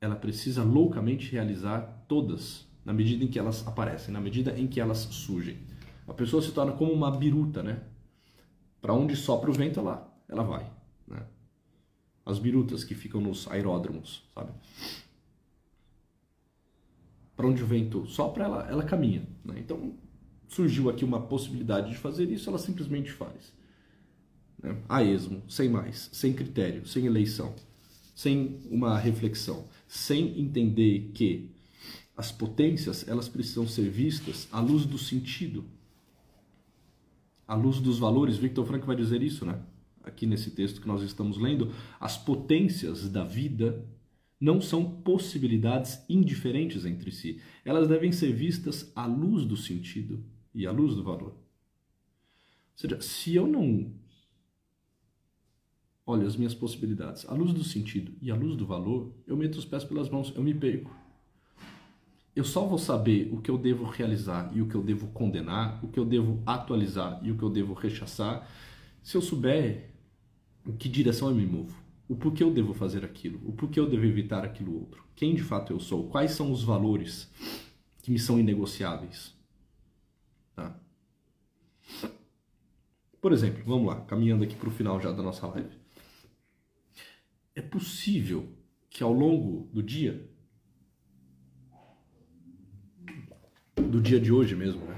ela 0.00 0.14
precisa 0.14 0.62
loucamente 0.62 1.32
realizar 1.32 2.04
todas 2.06 2.66
na 2.84 2.92
medida 2.92 3.24
em 3.24 3.28
que 3.28 3.38
elas 3.38 3.66
aparecem, 3.66 4.12
na 4.12 4.20
medida 4.20 4.56
em 4.58 4.68
que 4.68 4.80
elas 4.80 4.98
surgem. 4.98 5.58
A 6.06 6.14
pessoa 6.14 6.40
se 6.40 6.52
torna 6.52 6.72
como 6.72 6.92
uma 6.92 7.10
biruta, 7.10 7.62
né? 7.62 7.82
Para 8.80 8.94
onde 8.94 9.16
sopra 9.16 9.50
o 9.50 9.52
vento, 9.52 9.80
ela 9.80 10.16
ela 10.28 10.42
vai. 10.42 10.70
Né? 11.06 11.24
As 12.24 12.38
birutas 12.38 12.84
que 12.84 12.94
ficam 12.94 13.20
nos 13.20 13.48
aeródromos, 13.48 14.28
sabe? 14.34 14.52
Para 17.36 17.46
onde 17.46 17.62
o 17.62 17.66
vento 17.66 18.06
sopra, 18.06 18.44
ela, 18.44 18.68
ela 18.68 18.82
caminha. 18.82 19.26
Né? 19.44 19.56
Então, 19.58 19.94
surgiu 20.48 20.88
aqui 20.88 21.04
uma 21.04 21.20
possibilidade 21.20 21.90
de 21.90 21.96
fazer 21.96 22.30
isso, 22.30 22.48
ela 22.48 22.58
simplesmente 22.58 23.12
faz. 23.12 23.52
Né? 24.62 24.76
A 24.88 25.02
esmo, 25.02 25.42
sem 25.48 25.68
mais, 25.68 26.08
sem 26.12 26.32
critério, 26.32 26.86
sem 26.86 27.04
eleição, 27.06 27.54
sem 28.14 28.60
uma 28.70 28.98
reflexão, 28.98 29.64
sem 29.86 30.40
entender 30.40 31.10
que 31.12 31.50
as 32.16 32.32
potências 32.32 33.06
elas 33.06 33.28
precisam 33.28 33.68
ser 33.68 33.90
vistas 33.90 34.48
à 34.50 34.58
luz 34.58 34.86
do 34.86 34.96
sentido, 34.96 35.64
à 37.46 37.54
luz 37.54 37.78
dos 37.78 37.98
valores. 37.98 38.38
Victor 38.38 38.66
Frank 38.66 38.86
vai 38.86 38.96
dizer 38.96 39.22
isso, 39.22 39.44
né? 39.44 39.60
aqui 40.06 40.24
nesse 40.24 40.50
texto 40.52 40.80
que 40.80 40.88
nós 40.88 41.02
estamos 41.02 41.36
lendo, 41.36 41.72
as 42.00 42.16
potências 42.16 43.08
da 43.08 43.24
vida 43.24 43.84
não 44.40 44.60
são 44.60 44.84
possibilidades 45.00 46.04
indiferentes 46.08 46.84
entre 46.84 47.10
si. 47.10 47.40
Elas 47.64 47.88
devem 47.88 48.12
ser 48.12 48.32
vistas 48.32 48.92
à 48.94 49.06
luz 49.06 49.44
do 49.44 49.56
sentido 49.56 50.22
e 50.54 50.66
à 50.66 50.72
luz 50.72 50.94
do 50.94 51.02
valor. 51.02 51.30
Ou 51.30 51.36
seja, 52.76 53.00
se 53.00 53.34
eu 53.34 53.46
não 53.46 53.92
olho 56.04 56.26
as 56.26 56.36
minhas 56.36 56.54
possibilidades 56.54 57.28
à 57.28 57.34
luz 57.34 57.52
do 57.52 57.64
sentido 57.64 58.12
e 58.20 58.30
à 58.30 58.36
luz 58.36 58.56
do 58.56 58.66
valor, 58.66 59.12
eu 59.26 59.36
meto 59.36 59.56
os 59.56 59.64
pés 59.64 59.82
pelas 59.82 60.08
mãos, 60.08 60.32
eu 60.36 60.42
me 60.42 60.54
perco. 60.54 60.94
Eu 62.34 62.44
só 62.44 62.66
vou 62.66 62.78
saber 62.78 63.32
o 63.32 63.40
que 63.40 63.50
eu 63.50 63.56
devo 63.56 63.84
realizar 63.84 64.54
e 64.54 64.60
o 64.60 64.68
que 64.68 64.74
eu 64.74 64.82
devo 64.82 65.08
condenar, 65.08 65.82
o 65.82 65.88
que 65.88 65.98
eu 65.98 66.04
devo 66.04 66.42
atualizar 66.44 67.18
e 67.24 67.32
o 67.32 67.36
que 67.36 67.42
eu 67.42 67.48
devo 67.48 67.72
rechaçar, 67.72 68.46
se 69.02 69.16
eu 69.16 69.22
souber 69.22 69.90
em 70.66 70.76
que 70.76 70.88
direção 70.88 71.30
eu 71.30 71.34
me 71.34 71.46
movo 71.46 71.85
o 72.08 72.14
porquê 72.14 72.42
eu 72.42 72.52
devo 72.52 72.72
fazer 72.72 73.04
aquilo, 73.04 73.40
o 73.48 73.52
porquê 73.52 73.80
eu 73.80 73.88
devo 73.88 74.04
evitar 74.04 74.44
aquilo 74.44 74.78
outro, 74.78 75.04
quem 75.14 75.34
de 75.34 75.42
fato 75.42 75.72
eu 75.72 75.80
sou, 75.80 76.08
quais 76.08 76.32
são 76.32 76.52
os 76.52 76.62
valores 76.62 77.30
que 78.02 78.10
me 78.10 78.18
são 78.18 78.38
inegociáveis. 78.38 79.34
Tá? 80.54 80.78
Por 83.20 83.32
exemplo, 83.32 83.62
vamos 83.66 83.88
lá, 83.88 84.00
caminhando 84.02 84.44
aqui 84.44 84.54
para 84.54 84.68
o 84.68 84.72
final 84.72 85.00
já 85.00 85.10
da 85.10 85.22
nossa 85.22 85.46
live. 85.48 85.76
É 87.54 87.60
possível 87.60 88.52
que 88.88 89.02
ao 89.02 89.12
longo 89.12 89.68
do 89.72 89.82
dia, 89.82 90.30
do 93.74 94.00
dia 94.00 94.20
de 94.20 94.30
hoje 94.30 94.54
mesmo, 94.54 94.82
né? 94.84 94.96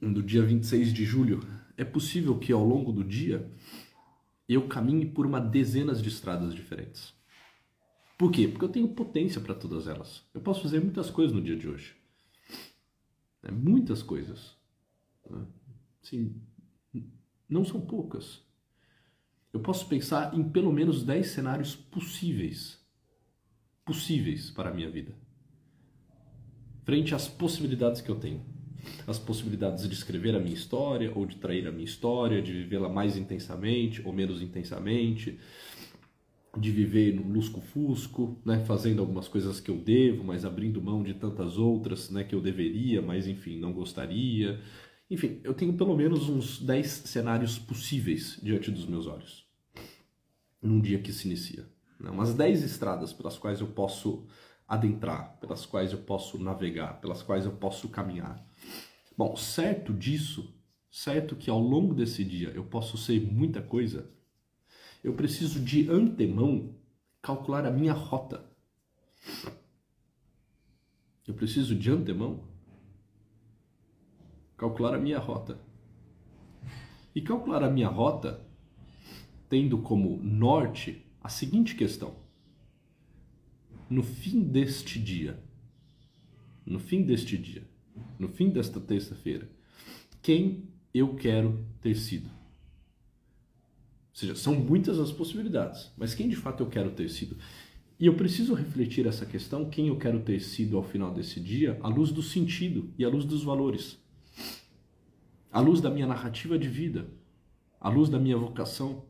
do 0.00 0.22
dia 0.22 0.42
26 0.42 0.92
de 0.92 1.04
julho, 1.04 1.40
é 1.76 1.84
possível 1.84 2.38
que 2.38 2.52
ao 2.52 2.64
longo 2.64 2.92
do 2.92 3.02
dia 3.02 3.50
eu 4.48 4.68
caminhe 4.68 5.06
por 5.06 5.26
uma 5.26 5.40
dezenas 5.40 6.02
de 6.02 6.08
estradas 6.08 6.54
diferentes. 6.54 7.14
Por 8.18 8.30
quê? 8.30 8.46
Porque 8.46 8.64
eu 8.64 8.68
tenho 8.68 8.88
potência 8.88 9.40
para 9.40 9.54
todas 9.54 9.88
elas. 9.88 10.24
Eu 10.32 10.40
posso 10.40 10.62
fazer 10.62 10.80
muitas 10.80 11.10
coisas 11.10 11.34
no 11.34 11.42
dia 11.42 11.56
de 11.56 11.68
hoje. 11.68 11.96
É, 13.42 13.50
muitas 13.50 14.02
coisas. 14.02 14.56
Né? 15.28 15.46
Não 17.48 17.64
são 17.64 17.80
poucas. 17.80 18.42
Eu 19.52 19.60
posso 19.60 19.88
pensar 19.88 20.34
em 20.34 20.48
pelo 20.48 20.72
menos 20.72 21.02
10 21.02 21.26
cenários 21.26 21.74
possíveis. 21.74 22.80
Possíveis 23.84 24.50
para 24.50 24.70
a 24.70 24.74
minha 24.74 24.90
vida. 24.90 25.14
Frente 26.84 27.14
às 27.14 27.28
possibilidades 27.28 28.00
que 28.00 28.10
eu 28.10 28.18
tenho 28.18 28.53
as 29.06 29.18
possibilidades 29.18 29.88
de 29.88 29.94
escrever 29.94 30.34
a 30.34 30.40
minha 30.40 30.54
história 30.54 31.12
ou 31.14 31.26
de 31.26 31.36
trair 31.36 31.66
a 31.66 31.72
minha 31.72 31.84
história, 31.84 32.42
de 32.42 32.52
vivê-la 32.52 32.88
mais 32.88 33.16
intensamente 33.16 34.02
ou 34.04 34.12
menos 34.12 34.42
intensamente, 34.42 35.38
de 36.56 36.70
viver 36.70 37.14
no 37.14 37.32
lusco-fusco, 37.32 38.40
né, 38.44 38.64
fazendo 38.64 39.00
algumas 39.00 39.26
coisas 39.26 39.60
que 39.60 39.70
eu 39.70 39.76
devo, 39.76 40.22
mas 40.22 40.44
abrindo 40.44 40.80
mão 40.80 41.02
de 41.02 41.14
tantas 41.14 41.58
outras 41.58 42.10
né, 42.10 42.22
que 42.24 42.34
eu 42.34 42.40
deveria, 42.40 43.02
mas 43.02 43.26
enfim, 43.26 43.58
não 43.58 43.72
gostaria. 43.72 44.60
Enfim, 45.10 45.40
eu 45.42 45.52
tenho 45.52 45.72
pelo 45.74 45.96
menos 45.96 46.28
uns 46.28 46.60
10 46.60 46.86
cenários 46.86 47.58
possíveis 47.58 48.38
diante 48.42 48.70
dos 48.70 48.86
meus 48.86 49.06
olhos 49.06 49.44
num 50.64 50.80
dia 50.80 50.98
que 50.98 51.12
se 51.12 51.28
inicia. 51.28 51.68
Né? 52.00 52.10
Umas 52.10 52.34
10 52.34 52.62
estradas 52.64 53.12
pelas 53.12 53.36
quais 53.36 53.60
eu 53.60 53.66
posso 53.68 54.26
adentrar, 54.66 55.36
pelas 55.38 55.66
quais 55.66 55.92
eu 55.92 55.98
posso 55.98 56.38
navegar, 56.42 57.00
pelas 57.00 57.22
quais 57.22 57.44
eu 57.44 57.52
posso 57.52 57.88
caminhar. 57.90 58.42
Bom, 59.16 59.36
certo 59.36 59.92
disso, 59.92 60.52
certo 60.90 61.36
que 61.36 61.48
ao 61.48 61.60
longo 61.60 61.94
desse 61.94 62.24
dia 62.24 62.48
eu 62.50 62.64
posso 62.64 62.98
ser 62.98 63.20
muita 63.20 63.62
coisa, 63.62 64.10
eu 65.02 65.14
preciso 65.14 65.60
de 65.60 65.88
antemão 65.88 66.74
calcular 67.22 67.64
a 67.64 67.70
minha 67.70 67.92
rota. 67.92 68.44
Eu 71.26 71.34
preciso 71.34 71.74
de 71.74 71.90
antemão 71.90 72.44
calcular 74.56 74.94
a 74.94 74.98
minha 74.98 75.18
rota. 75.18 75.58
E 77.14 77.22
calcular 77.22 77.62
a 77.62 77.70
minha 77.70 77.88
rota 77.88 78.44
tendo 79.48 79.78
como 79.78 80.16
norte 80.16 81.06
a 81.22 81.28
seguinte 81.28 81.76
questão: 81.76 82.16
no 83.88 84.02
fim 84.02 84.42
deste 84.42 84.98
dia, 84.98 85.42
no 86.66 86.80
fim 86.80 87.02
deste 87.02 87.38
dia, 87.38 87.66
no 88.18 88.28
fim 88.28 88.50
desta 88.50 88.80
terça-feira, 88.80 89.48
quem 90.22 90.68
eu 90.92 91.14
quero 91.14 91.64
ter 91.80 91.94
sido. 91.94 92.26
Ou 92.26 94.16
seja, 94.20 94.34
são 94.34 94.54
muitas 94.54 94.98
as 94.98 95.10
possibilidades, 95.10 95.92
mas 95.96 96.14
quem 96.14 96.28
de 96.28 96.36
fato 96.36 96.62
eu 96.62 96.68
quero 96.68 96.90
ter 96.92 97.08
sido? 97.08 97.36
E 97.98 98.06
eu 98.06 98.14
preciso 98.14 98.54
refletir 98.54 99.06
essa 99.06 99.26
questão, 99.26 99.68
quem 99.68 99.88
eu 99.88 99.98
quero 99.98 100.20
ter 100.20 100.40
sido 100.40 100.76
ao 100.76 100.82
final 100.82 101.12
desse 101.12 101.40
dia, 101.40 101.78
à 101.82 101.88
luz 101.88 102.10
do 102.10 102.22
sentido 102.22 102.92
e 102.98 103.04
à 103.04 103.08
luz 103.08 103.24
dos 103.24 103.42
valores. 103.42 103.98
À 105.50 105.60
luz 105.60 105.80
da 105.80 105.90
minha 105.90 106.06
narrativa 106.06 106.58
de 106.58 106.68
vida, 106.68 107.08
à 107.80 107.88
luz 107.88 108.08
da 108.08 108.18
minha 108.18 108.36
vocação. 108.36 109.04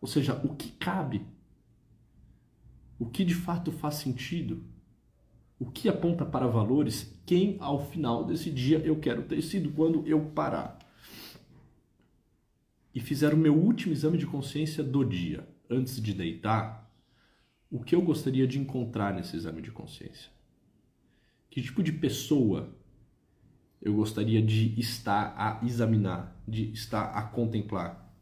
Ou 0.00 0.06
seja, 0.06 0.40
o 0.44 0.54
que 0.54 0.70
cabe 0.72 1.26
o 2.98 3.06
que 3.06 3.24
de 3.24 3.34
fato 3.34 3.70
faz 3.70 3.96
sentido, 3.96 4.64
o 5.58 5.66
que 5.66 5.88
aponta 5.88 6.24
para 6.24 6.46
valores, 6.46 7.12
quem 7.26 7.56
ao 7.60 7.84
final 7.90 8.24
desse 8.24 8.50
dia 8.50 8.78
eu 8.78 8.98
quero 9.00 9.22
ter 9.22 9.42
sido 9.42 9.70
quando 9.72 10.06
eu 10.06 10.26
parar. 10.26 10.78
E 12.94 13.00
fizer 13.00 13.34
o 13.34 13.36
meu 13.36 13.54
último 13.54 13.92
exame 13.92 14.18
de 14.18 14.26
consciência 14.26 14.82
do 14.84 15.04
dia, 15.04 15.48
antes 15.68 16.00
de 16.00 16.14
deitar, 16.14 16.88
o 17.70 17.80
que 17.82 17.94
eu 17.94 18.00
gostaria 18.00 18.46
de 18.46 18.58
encontrar 18.58 19.12
nesse 19.12 19.36
exame 19.36 19.60
de 19.60 19.70
consciência? 19.70 20.30
Que 21.50 21.60
tipo 21.60 21.82
de 21.82 21.92
pessoa 21.92 22.74
eu 23.80 23.94
gostaria 23.94 24.40
de 24.40 24.78
estar 24.78 25.34
a 25.36 25.64
examinar, 25.64 26.40
de 26.46 26.72
estar 26.72 27.04
a 27.04 27.22
contemplar? 27.22 28.12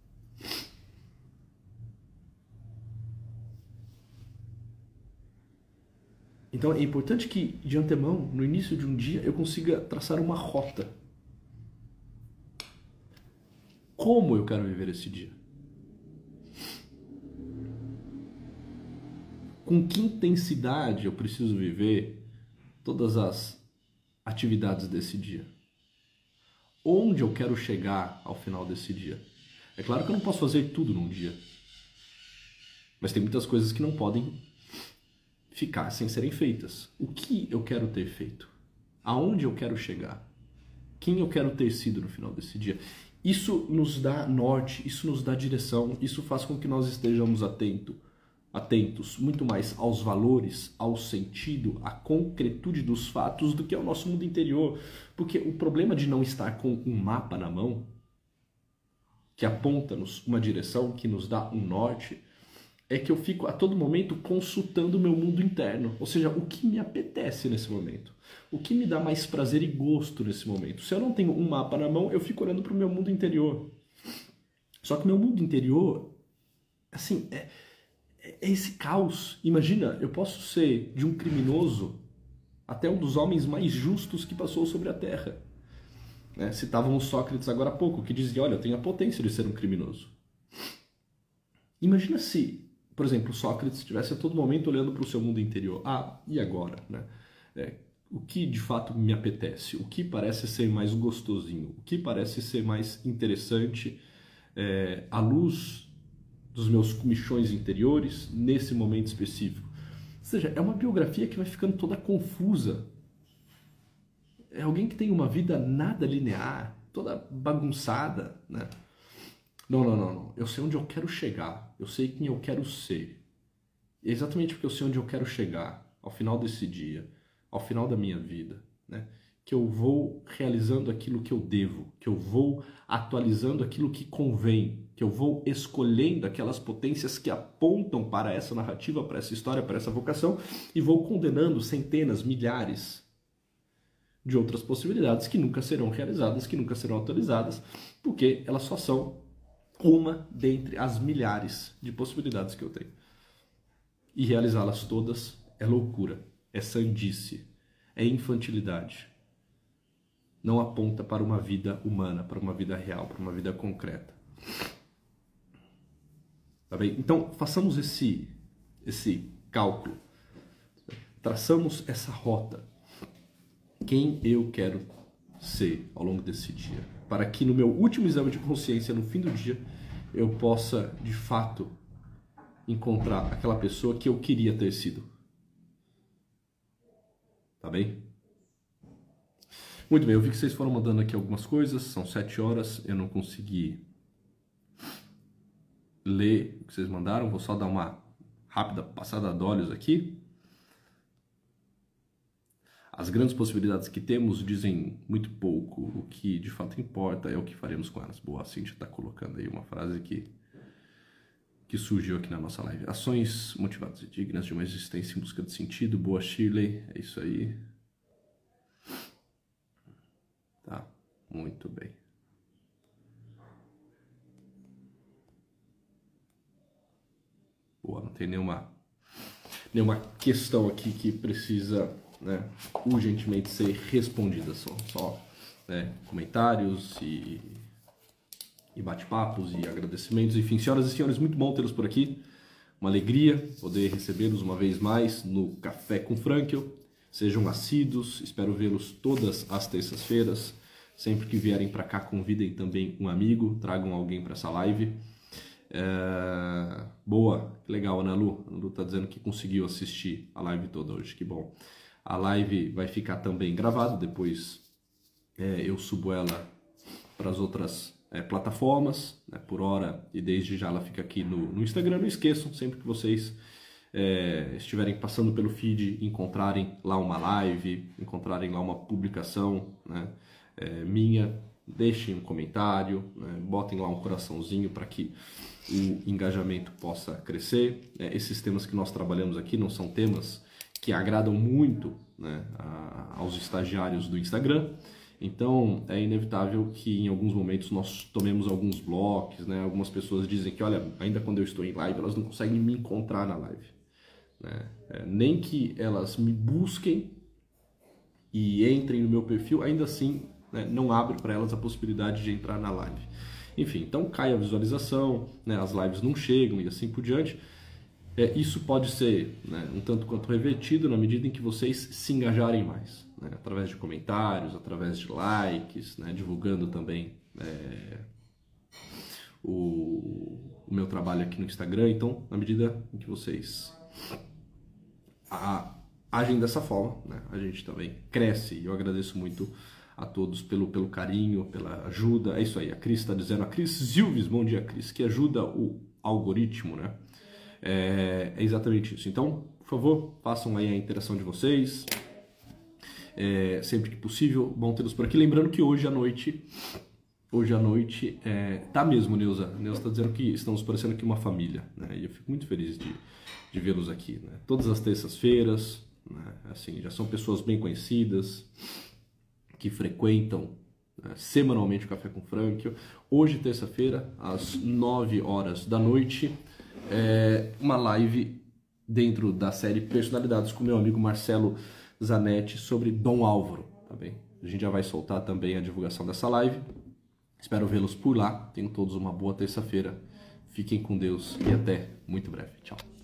Então 6.57 6.73
é 6.73 6.83
importante 6.83 7.29
que, 7.29 7.59
de 7.63 7.77
antemão, 7.77 8.31
no 8.33 8.43
início 8.43 8.75
de 8.75 8.87
um 8.87 8.97
dia, 8.97 9.21
eu 9.21 9.35
consiga 9.35 9.79
traçar 9.79 10.19
uma 10.19 10.35
rota. 10.35 10.91
Como 13.95 14.35
eu 14.35 14.47
quero 14.47 14.65
viver 14.65 14.89
esse 14.89 15.11
dia? 15.11 15.31
Com 19.67 19.87
que 19.87 20.01
intensidade 20.01 21.05
eu 21.05 21.13
preciso 21.13 21.55
viver 21.55 22.27
todas 22.83 23.19
as 23.19 23.63
atividades 24.25 24.89
desse 24.89 25.19
dia? 25.19 25.47
Onde 26.83 27.21
eu 27.21 27.35
quero 27.35 27.55
chegar 27.55 28.23
ao 28.25 28.35
final 28.35 28.65
desse 28.65 28.95
dia? 28.95 29.21
É 29.77 29.83
claro 29.83 30.07
que 30.07 30.11
eu 30.11 30.15
não 30.15 30.25
posso 30.25 30.39
fazer 30.39 30.71
tudo 30.71 30.95
num 30.95 31.07
dia. 31.07 31.37
Mas 32.99 33.13
tem 33.13 33.21
muitas 33.21 33.45
coisas 33.45 33.73
que 33.73 33.83
não 33.83 33.95
podem 33.95 34.43
ficar 35.57 35.89
sem 35.89 36.07
serem 36.07 36.31
feitas. 36.31 36.91
O 36.99 37.07
que 37.07 37.49
eu 37.51 37.63
quero 37.63 37.89
ter 37.89 38.05
feito? 38.07 38.47
Aonde 39.03 39.47
eu 39.47 39.55
quero 39.55 39.75
chegar? 39.75 40.31
Quem 41.01 41.21
eu 41.21 41.29
quero 41.31 41.57
ter 41.57 41.71
sido 41.71 42.03
no 42.03 42.09
final 42.09 42.31
desse 42.31 42.59
dia? 42.59 42.79
Isso 43.25 43.67
nos 43.71 43.99
dá 43.99 44.27
norte, 44.27 44.87
isso 44.87 45.07
nos 45.07 45.23
dá 45.23 45.35
direção, 45.35 45.97
isso 45.99 46.23
faz 46.23 46.45
com 46.45 46.59
que 46.59 46.69
nós 46.69 46.87
estejamos 46.87 47.43
atento, 47.43 47.97
atentos 48.53 49.17
muito 49.17 49.47
mais 49.47 49.75
aos 49.79 50.03
valores, 50.03 50.75
ao 50.79 50.95
sentido, 50.95 51.81
à 51.83 51.91
concretude 51.91 52.83
dos 52.83 53.09
fatos 53.09 53.55
do 53.55 53.65
que 53.65 53.75
ao 53.75 53.83
nosso 53.83 54.11
mundo 54.11 54.27
interior. 54.27 54.79
Porque 55.17 55.39
o 55.39 55.55
problema 55.55 55.97
de 55.97 56.07
não 56.07 56.23
estar 56.23 56.59
com 56.59 56.83
um 56.85 56.95
mapa 56.95 57.39
na 57.39 57.51
mão, 57.51 57.87
que 59.35 59.47
aponta-nos 59.47 60.27
uma 60.27 60.39
direção, 60.39 60.93
que 60.93 61.09
nos 61.09 61.27
dá 61.27 61.51
um 61.51 61.67
norte, 61.67 62.23
é 62.89 62.99
que 62.99 63.11
eu 63.11 63.17
fico 63.17 63.47
a 63.47 63.53
todo 63.53 63.77
momento 63.77 64.15
consultando 64.17 64.97
o 64.97 65.01
meu 65.01 65.13
mundo 65.13 65.43
interno, 65.43 65.97
ou 65.99 66.07
seja, 66.07 66.29
o 66.29 66.47
que 66.47 66.67
me 66.67 66.79
apetece 66.79 67.49
nesse 67.49 67.71
momento, 67.71 68.13
o 68.51 68.59
que 68.59 68.75
me 68.75 68.87
dá 68.87 69.01
mais 69.01 69.27
prazer 69.27 69.63
e 69.63 69.67
gosto 69.67 70.25
nesse 70.25 70.47
momento. 70.47 70.83
Se 70.83 70.95
eu 70.95 71.01
não 71.01 71.13
tenho 71.13 71.33
um 71.33 71.49
mapa 71.49 71.77
na 71.77 71.89
mão, 71.89 72.13
eu 72.13 72.21
fico 72.21 72.45
olhando 72.45 72.63
para 72.63 72.73
o 72.73 72.77
meu 72.77 72.89
mundo 72.89 73.11
interior. 73.11 73.71
Só 74.83 74.97
que 74.97 75.07
meu 75.07 75.19
mundo 75.19 75.43
interior, 75.43 76.15
assim, 76.93 77.27
é, 77.33 77.49
é 78.21 78.39
esse 78.41 78.73
caos. 78.73 79.41
Imagina, 79.43 79.99
eu 80.01 80.11
posso 80.11 80.43
ser 80.43 80.93
de 80.95 81.05
um 81.05 81.15
criminoso 81.15 82.01
até 82.69 82.89
um 82.89 82.97
dos 82.97 83.17
homens 83.17 83.45
mais 83.47 83.73
justos 83.73 84.25
que 84.25 84.35
passou 84.35 84.65
sobre 84.65 84.89
a 84.89 84.95
Terra. 84.95 85.43
Né? 86.37 86.53
Citávamos 86.53 87.05
Sócrates 87.05 87.49
agora 87.49 87.71
há 87.71 87.73
pouco, 87.73 88.03
que 88.03 88.15
dizia: 88.15 88.45
Olha, 88.45 88.55
eu 88.55 88.61
tenho 88.61 88.77
a 88.77 88.81
potência 88.81 89.25
de 89.25 89.31
ser 89.31 89.45
um 89.45 89.53
criminoso. 89.53 90.09
Imagina 91.81 92.19
se 92.19 92.66
por 92.97 93.07
exemplo, 93.07 93.33
Sócrates 93.33 93.79
estivesse 93.79 94.15
a 94.15 94.17
todo 94.17 94.35
momento 94.35 94.71
olhando 94.71 94.91
para 94.91 95.03
o 95.03 95.07
seu 95.07 95.21
mundo 95.21 95.39
interior. 95.39 95.83
Ah, 95.85 96.19
e 96.27 96.41
agora? 96.41 96.77
Né? 96.89 97.05
É, 97.55 97.75
o 98.11 98.21
que 98.21 98.47
de 98.47 98.59
fato 98.59 98.93
me 98.97 99.13
apetece? 99.13 99.77
O 99.77 99.85
que 99.85 100.03
parece 100.03 100.49
ser 100.49 100.69
mais 100.69 100.95
gostosinho? 100.95 101.75
O 101.79 101.83
que 101.83 101.99
parece 101.99 102.41
ser 102.41 102.65
mais 102.65 103.05
interessante 103.05 104.01
é, 104.57 105.05
à 105.11 105.21
luz 105.21 105.87
dos 106.55 106.69
meus 106.69 106.95
comichões 106.95 107.53
interiores 107.53 108.31
nesse 108.33 108.75
momento 108.75 109.09
específico? 109.09 109.67
seja, 110.27 110.53
é 110.57 110.61
uma 110.61 110.75
biografia 110.75 111.29
que 111.29 111.37
vai 111.37 111.47
ficando 111.47 111.77
toda 111.77 111.97
confusa. 111.97 112.85
É 114.51 114.63
alguém 114.63 114.89
que 114.89 114.97
tem 114.97 115.13
uma 115.13 115.29
vida 115.29 115.57
nada 115.57 116.05
linear, 116.05 116.77
toda 116.93 117.25
bagunçada, 117.31 118.35
né? 118.49 118.69
Não, 119.69 119.85
não, 119.85 119.97
não, 119.97 120.15
não. 120.15 120.33
Eu 120.37 120.47
sei 120.49 120.65
onde 120.65 120.77
eu 120.77 120.85
quero 120.85 121.07
chegar. 121.07 121.66
Eu 121.79 121.87
sei 121.87 122.09
quem 122.09 122.27
eu 122.27 122.39
quero 122.41 122.65
ser. 122.65 123.23
E 124.03 124.11
é 124.11 124.13
exatamente 124.13 124.55
porque 124.55 124.67
eu 124.67 124.71
sei 124.71 124.87
onde 124.87 124.99
eu 124.99 125.05
quero 125.05 125.27
chegar 125.27 125.87
ao 126.01 126.11
final 126.11 126.39
desse 126.39 126.67
dia, 126.67 127.11
ao 127.51 127.61
final 127.61 127.89
da 127.89 127.97
minha 127.97 128.19
vida, 128.19 128.63
né? 128.89 129.09
Que 129.45 129.55
eu 129.55 129.67
vou 129.67 130.25
realizando 130.27 130.91
aquilo 130.91 131.23
que 131.23 131.33
eu 131.33 131.39
devo, 131.39 131.93
que 132.01 132.09
eu 132.09 132.17
vou 132.17 132.65
atualizando 132.89 133.63
aquilo 133.63 133.91
que 133.91 134.05
convém, 134.05 134.89
que 134.97 135.05
eu 135.05 135.11
vou 135.11 135.43
escolhendo 135.47 136.27
aquelas 136.27 136.59
potências 136.59 137.19
que 137.19 137.31
apontam 137.31 138.09
para 138.09 138.33
essa 138.33 138.55
narrativa, 138.55 139.05
para 139.05 139.19
essa 139.19 139.35
história, 139.35 139.63
para 139.63 139.77
essa 139.77 139.91
vocação 139.91 140.39
e 140.75 140.81
vou 140.81 141.05
condenando 141.05 141.61
centenas, 141.61 142.23
milhares 142.23 143.05
de 144.25 144.37
outras 144.37 144.63
possibilidades 144.63 145.29
que 145.29 145.39
nunca 145.39 145.63
serão 145.63 145.89
realizadas, 145.89 146.47
que 146.47 146.57
nunca 146.57 146.75
serão 146.75 146.99
atualizadas, 146.99 147.63
porque 148.03 148.43
elas 148.47 148.63
só 148.63 148.77
são 148.77 149.26
uma 149.83 150.27
dentre 150.31 150.77
as 150.79 150.99
milhares 150.99 151.77
de 151.83 151.93
possibilidades 151.93 152.55
que 152.55 152.63
eu 152.63 152.71
tenho. 152.71 152.91
E 154.15 154.25
realizá-las 154.25 154.85
todas 154.85 155.39
é 155.59 155.67
loucura, 155.67 156.25
é 156.53 156.61
sandice, 156.61 157.47
é 157.95 158.05
infantilidade. 158.05 159.09
Não 160.43 160.61
aponta 160.61 161.03
para 161.03 161.23
uma 161.23 161.41
vida 161.41 161.81
humana, 161.85 162.23
para 162.23 162.39
uma 162.39 162.55
vida 162.55 162.77
real, 162.77 163.07
para 163.07 163.19
uma 163.19 163.33
vida 163.33 163.53
concreta. 163.53 164.15
Tá 166.69 166.77
bem? 166.77 166.97
Então, 166.99 167.33
façamos 167.35 167.77
esse, 167.79 168.29
esse 168.85 169.31
cálculo. 169.51 169.97
Traçamos 171.23 171.83
essa 171.89 172.11
rota. 172.11 172.65
Quem 173.87 174.21
eu 174.25 174.51
quero 174.51 174.87
ser 175.41 175.91
ao 175.95 176.05
longo 176.05 176.23
desse 176.23 176.53
dia? 176.53 176.96
Para 177.09 177.25
que 177.27 177.45
no 177.45 177.55
meu 177.55 177.69
último 177.69 178.07
exame 178.07 178.31
de 178.31 178.39
consciência, 178.39 178.95
no 178.95 179.03
fim 179.03 179.21
do 179.21 179.31
dia, 179.31 179.61
eu 180.13 180.29
possa, 180.31 180.95
de 181.03 181.13
fato, 181.13 181.71
encontrar 182.67 183.33
aquela 183.33 183.57
pessoa 183.57 183.97
que 183.97 184.09
eu 184.09 184.19
queria 184.19 184.57
ter 184.57 184.73
sido. 184.73 185.05
Tá 187.61 187.71
bem? 187.71 188.03
Muito 189.89 190.05
bem, 190.05 190.15
eu 190.15 190.21
vi 190.21 190.31
que 190.31 190.37
vocês 190.37 190.53
foram 190.53 190.71
mandando 190.71 191.01
aqui 191.01 191.15
algumas 191.15 191.47
coisas, 191.47 191.83
são 191.83 192.05
sete 192.05 192.41
horas, 192.41 192.83
eu 192.87 192.97
não 192.97 193.09
consegui 193.09 193.87
ler 196.05 196.59
o 196.61 196.65
que 196.65 196.75
vocês 196.75 196.89
mandaram, 196.89 197.31
vou 197.31 197.39
só 197.39 197.57
dar 197.57 197.67
uma 197.67 197.99
rápida 198.49 198.83
passada 198.83 199.33
de 199.33 199.43
olhos 199.43 199.71
aqui. 199.71 200.21
As 202.97 203.11
grandes 203.11 203.35
possibilidades 203.35 203.89
que 203.89 204.01
temos 204.01 204.43
dizem 204.43 204.99
muito 205.07 205.29
pouco, 205.29 205.83
o 205.83 206.07
que 206.09 206.39
de 206.39 206.51
fato 206.51 206.81
importa 206.81 207.29
é 207.29 207.37
o 207.37 207.45
que 207.45 207.55
faremos 207.55 207.91
com 207.91 208.03
elas. 208.03 208.19
Boa, 208.19 208.41
a 208.41 208.45
Cintia 208.47 208.73
está 208.73 208.87
colocando 208.87 209.39
aí 209.39 209.47
uma 209.47 209.63
frase 209.65 210.01
que, 210.01 210.27
que 211.69 211.77
surgiu 211.77 212.17
aqui 212.17 212.31
na 212.31 212.41
nossa 212.41 212.63
live. 212.63 212.87
Ações 212.87 213.55
motivadas 213.57 214.01
e 214.01 214.07
dignas 214.07 214.47
de 214.47 214.55
uma 214.55 214.63
existência 214.63 215.19
em 215.19 215.21
busca 215.21 215.43
de 215.43 215.53
sentido. 215.53 215.99
Boa, 215.99 216.23
Shirley, 216.23 216.83
é 216.95 216.99
isso 216.99 217.21
aí. 217.21 217.55
Tá, 220.65 220.89
muito 221.29 221.69
bem. 221.69 221.93
Boa, 227.83 228.01
não 228.01 228.11
tem 228.15 228.27
nenhuma, 228.27 228.73
nenhuma 229.73 230.01
questão 230.19 230.67
aqui 230.67 230.93
que 230.93 231.13
precisa 231.13 231.95
né, 232.27 232.43
urgentemente 232.85 233.49
ser 233.49 233.73
respondida. 233.91 234.55
São 234.55 234.77
só 234.89 235.19
né, 235.69 235.93
comentários 236.07 236.97
e, 237.01 237.41
e 238.77 238.83
bate-papos 238.83 239.53
e 239.53 239.67
agradecimentos. 239.67 240.37
Enfim, 240.37 240.59
senhoras 240.59 240.87
e 240.87 240.91
senhores, 240.91 241.19
muito 241.19 241.39
bom 241.39 241.55
tê-los 241.55 241.73
por 241.73 241.87
aqui. 241.87 242.23
Uma 242.81 242.91
alegria 242.91 243.49
poder 243.61 243.91
recebê-los 243.93 244.43
uma 244.43 244.57
vez 244.57 244.79
mais 244.79 245.25
no 245.25 245.57
Café 245.57 245.99
com 245.99 246.17
Frankel. 246.17 246.67
Sejam 247.11 247.49
assíduos, 247.49 248.21
espero 248.21 248.53
vê-los 248.53 248.93
todas 248.93 249.47
as 249.51 249.67
terças-feiras. 249.67 250.55
Sempre 250.95 251.27
que 251.27 251.37
vierem 251.37 251.69
para 251.69 251.85
cá, 251.85 252.01
convidem 252.01 252.55
também 252.55 252.97
um 253.01 253.09
amigo, 253.09 253.59
tragam 253.61 253.93
alguém 253.93 254.23
para 254.23 254.33
essa 254.33 254.51
live. 254.51 254.95
É... 255.71 256.85
Boa, 257.05 257.53
que 257.65 257.73
legal, 257.73 258.01
Ana 258.01 258.15
Lu. 258.15 258.45
Ana 258.49 258.59
Lu 258.59 258.71
tá 258.71 258.83
dizendo 258.83 259.07
que 259.07 259.21
conseguiu 259.21 259.65
assistir 259.65 260.31
a 260.35 260.43
live 260.43 260.69
toda 260.69 260.93
hoje, 260.93 261.15
que 261.15 261.25
bom. 261.25 261.55
A 262.09 262.17
live 262.17 262.71
vai 262.71 262.87
ficar 262.87 263.17
também 263.17 263.53
gravada, 263.53 263.97
depois 263.97 264.63
é, 265.37 265.61
eu 265.65 265.77
subo 265.77 266.13
ela 266.13 266.49
para 267.19 267.31
as 267.31 267.41
outras 267.41 267.99
é, 268.13 268.23
plataformas, 268.23 269.21
né, 269.29 269.41
por 269.41 269.61
hora, 269.61 270.09
e 270.15 270.23
desde 270.23 270.57
já 270.57 270.69
ela 270.69 270.81
fica 270.81 271.03
aqui 271.03 271.25
no, 271.25 271.37
no 271.53 271.65
Instagram. 271.65 271.99
Não 271.99 272.07
esqueçam, 272.07 272.55
sempre 272.55 272.79
que 272.79 272.87
vocês 272.87 273.37
é, 273.93 274.55
estiverem 274.57 275.01
passando 275.01 275.33
pelo 275.33 275.51
feed, 275.51 275.99
encontrarem 276.01 276.79
lá 276.85 276.97
uma 276.97 277.19
live, 277.19 277.93
encontrarem 277.99 278.53
lá 278.53 278.61
uma 278.61 278.77
publicação 278.77 279.75
né, 279.85 280.07
é, 280.57 280.85
minha, 280.85 281.43
deixem 281.67 282.15
um 282.15 282.21
comentário, 282.21 283.13
né, 283.17 283.37
botem 283.41 283.81
lá 283.81 283.89
um 283.89 284.01
coraçãozinho 284.01 284.71
para 284.71 284.87
que 284.87 285.13
o 285.69 286.09
engajamento 286.09 286.71
possa 286.81 287.17
crescer. 287.17 287.91
É, 287.99 288.15
esses 288.15 288.41
temas 288.41 288.65
que 288.65 288.77
nós 288.77 288.93
trabalhamos 288.93 289.37
aqui 289.37 289.57
não 289.57 289.69
são 289.69 289.89
temas 289.89 290.46
que 290.81 290.93
agradam 290.93 291.35
muito 291.35 291.95
né, 292.19 292.45
a, 292.59 293.15
aos 293.17 293.37
estagiários 293.37 294.09
do 294.09 294.19
Instagram. 294.19 294.71
Então 295.21 295.85
é 295.89 296.01
inevitável 296.01 296.71
que 296.75 297.01
em 297.01 297.09
alguns 297.09 297.33
momentos 297.33 297.71
nós 297.71 298.05
tomemos 298.13 298.47
alguns 298.47 298.81
blocos, 298.81 299.47
né? 299.47 299.63
Algumas 299.63 299.89
pessoas 299.89 300.29
dizem 300.29 300.55
que, 300.55 300.63
olha, 300.63 300.93
ainda 301.01 301.21
quando 301.21 301.39
eu 301.39 301.45
estou 301.45 301.65
em 301.65 301.73
live, 301.73 301.99
elas 301.99 302.15
não 302.15 302.25
conseguem 302.25 302.61
me 302.61 302.75
encontrar 302.75 303.27
na 303.27 303.37
live. 303.37 303.67
Né? 304.41 304.69
É, 304.91 305.07
nem 305.07 305.41
que 305.41 305.75
elas 305.79 306.19
me 306.19 306.33
busquem 306.33 307.13
e 308.33 308.69
entrem 308.71 309.03
no 309.03 309.09
meu 309.09 309.23
perfil, 309.23 309.63
ainda 309.63 309.85
assim 309.85 310.23
né, 310.53 310.67
não 310.71 310.93
abre 310.93 311.17
para 311.21 311.33
elas 311.33 311.53
a 311.55 311.57
possibilidade 311.57 312.23
de 312.23 312.31
entrar 312.31 312.59
na 312.59 312.71
live. 312.71 313.01
Enfim, 313.57 313.81
então 313.81 314.11
cai 314.11 314.35
a 314.35 314.37
visualização, 314.37 315.31
né, 315.47 315.59
as 315.59 315.73
lives 315.73 316.03
não 316.03 316.15
chegam 316.15 316.61
e 316.61 316.69
assim 316.69 316.89
por 316.89 317.03
diante 317.03 317.39
é, 318.17 318.33
isso 318.39 318.61
pode 318.61 318.91
ser 318.91 319.39
né, 319.45 319.71
um 319.75 319.81
tanto 319.81 320.07
quanto 320.07 320.31
revertido 320.31 320.89
na 320.89 320.97
medida 320.97 321.27
em 321.27 321.31
que 321.31 321.43
vocês 321.43 321.77
se 321.77 322.13
engajarem 322.15 322.65
mais, 322.65 323.07
né, 323.21 323.31
através 323.33 323.69
de 323.69 323.77
comentários, 323.77 324.55
através 324.55 324.99
de 324.99 325.11
likes, 325.13 325.99
né, 325.99 326.13
divulgando 326.15 326.67
também 326.69 327.13
é, 327.39 327.99
o, 329.43 330.41
o, 330.67 330.75
meu 330.75 330.87
trabalho 330.87 331.23
aqui 331.23 331.39
no 331.39 331.45
Instagram. 331.45 331.91
Então, 331.91 332.27
na 332.31 332.39
medida 332.39 332.83
em 332.93 332.97
que 332.97 333.07
vocês 333.07 333.77
a, 335.31 335.77
agem 336.11 336.41
dessa 336.41 336.63
forma, 336.63 337.03
né, 337.05 337.23
a 337.31 337.39
gente 337.39 337.65
também 337.65 337.99
cresce. 338.11 338.55
E 338.55 338.65
eu 338.65 338.73
agradeço 338.73 339.19
muito 339.19 339.53
a 339.95 340.07
todos 340.07 340.41
pelo, 340.41 340.69
pelo 340.69 340.89
carinho, 340.89 341.45
pela 341.47 341.87
ajuda. 341.87 342.39
É 342.39 342.43
isso 342.43 342.59
aí, 342.59 342.73
a 342.73 342.77
Cris 342.77 343.01
está 343.01 343.13
dizendo, 343.13 343.43
a 343.43 343.47
Cris 343.47 343.73
Silves, 343.73 344.27
bom 344.27 344.43
dia, 344.43 344.63
Cris, 344.63 344.91
que 344.91 345.03
ajuda 345.03 345.45
o 345.45 345.81
algoritmo, 346.03 346.77
né? 346.77 346.95
É, 347.63 348.33
é 348.37 348.43
exatamente 348.43 348.95
isso. 348.95 349.09
Então, 349.09 349.45
por 349.59 349.69
favor, 349.69 350.15
façam 350.23 350.57
aí 350.57 350.69
a 350.69 350.77
interação 350.77 351.17
de 351.17 351.23
vocês. 351.23 351.85
É, 353.17 353.61
sempre 353.63 353.91
que 353.91 353.97
possível, 353.97 354.53
bom 354.57 354.75
tê-los 354.75 354.93
por 354.93 355.07
aqui. 355.07 355.17
Lembrando 355.17 355.49
que 355.49 355.63
hoje 355.63 355.87
à 355.87 355.91
noite, 355.91 356.45
hoje 357.33 357.55
à 357.55 357.59
noite, 357.59 358.21
é, 358.25 358.59
tá 358.73 358.85
mesmo, 358.85 359.17
Neuza. 359.17 359.49
Neuza 359.59 359.81
está 359.81 359.91
dizendo 359.91 360.13
que 360.13 360.23
estamos 360.31 360.63
parecendo 360.63 360.95
aqui 360.95 361.05
uma 361.05 361.17
família, 361.17 361.65
né? 361.77 361.97
E 361.97 362.05
eu 362.05 362.11
fico 362.11 362.31
muito 362.31 362.47
feliz 362.47 362.79
de, 362.79 362.95
de 363.53 363.61
vê-los 363.61 363.89
aqui, 363.89 364.21
né? 364.23 364.39
Todas 364.47 364.69
as 364.69 364.81
terças-feiras, 364.81 365.83
né? 366.09 366.35
assim, 366.51 366.81
já 366.81 366.91
são 366.91 367.07
pessoas 367.07 367.41
bem 367.41 367.59
conhecidas, 367.59 368.45
que 369.59 369.71
frequentam 369.71 370.51
né? 371.03 371.13
semanalmente 371.17 371.87
o 371.87 371.89
Café 371.89 372.09
com 372.09 372.21
Frank. 372.21 372.71
Hoje, 373.11 373.39
terça-feira, 373.39 374.13
às 374.19 374.55
9 374.55 375.23
horas 375.23 375.67
da 375.67 375.79
noite, 375.79 376.31
é, 376.91 377.53
uma 377.61 377.77
live 377.77 378.41
dentro 378.89 379.33
da 379.33 379.51
série 379.53 379.81
Personalidades 379.81 380.53
com 380.53 380.63
meu 380.63 380.77
amigo 380.77 380.99
Marcelo 380.99 381.57
Zanetti 382.03 382.59
sobre 382.59 382.91
Dom 382.91 383.25
Álvaro, 383.25 383.67
tá 383.89 383.95
bem? 383.95 384.15
A 384.43 384.47
gente 384.47 384.61
já 384.61 384.71
vai 384.71 384.83
soltar 384.83 385.25
também 385.25 385.57
a 385.57 385.61
divulgação 385.61 386.07
dessa 386.07 386.29
live. 386.29 386.61
Espero 387.41 387.67
vê-los 387.67 387.95
por 387.95 388.17
lá. 388.17 388.51
Tenham 388.55 388.71
todos 388.71 388.95
uma 388.95 389.13
boa 389.13 389.35
terça-feira. 389.35 390.01
Fiquem 390.49 390.83
com 390.83 390.97
Deus 390.97 391.37
e 391.47 391.53
até 391.53 391.89
muito 392.07 392.31
breve. 392.31 392.53
Tchau. 392.63 392.96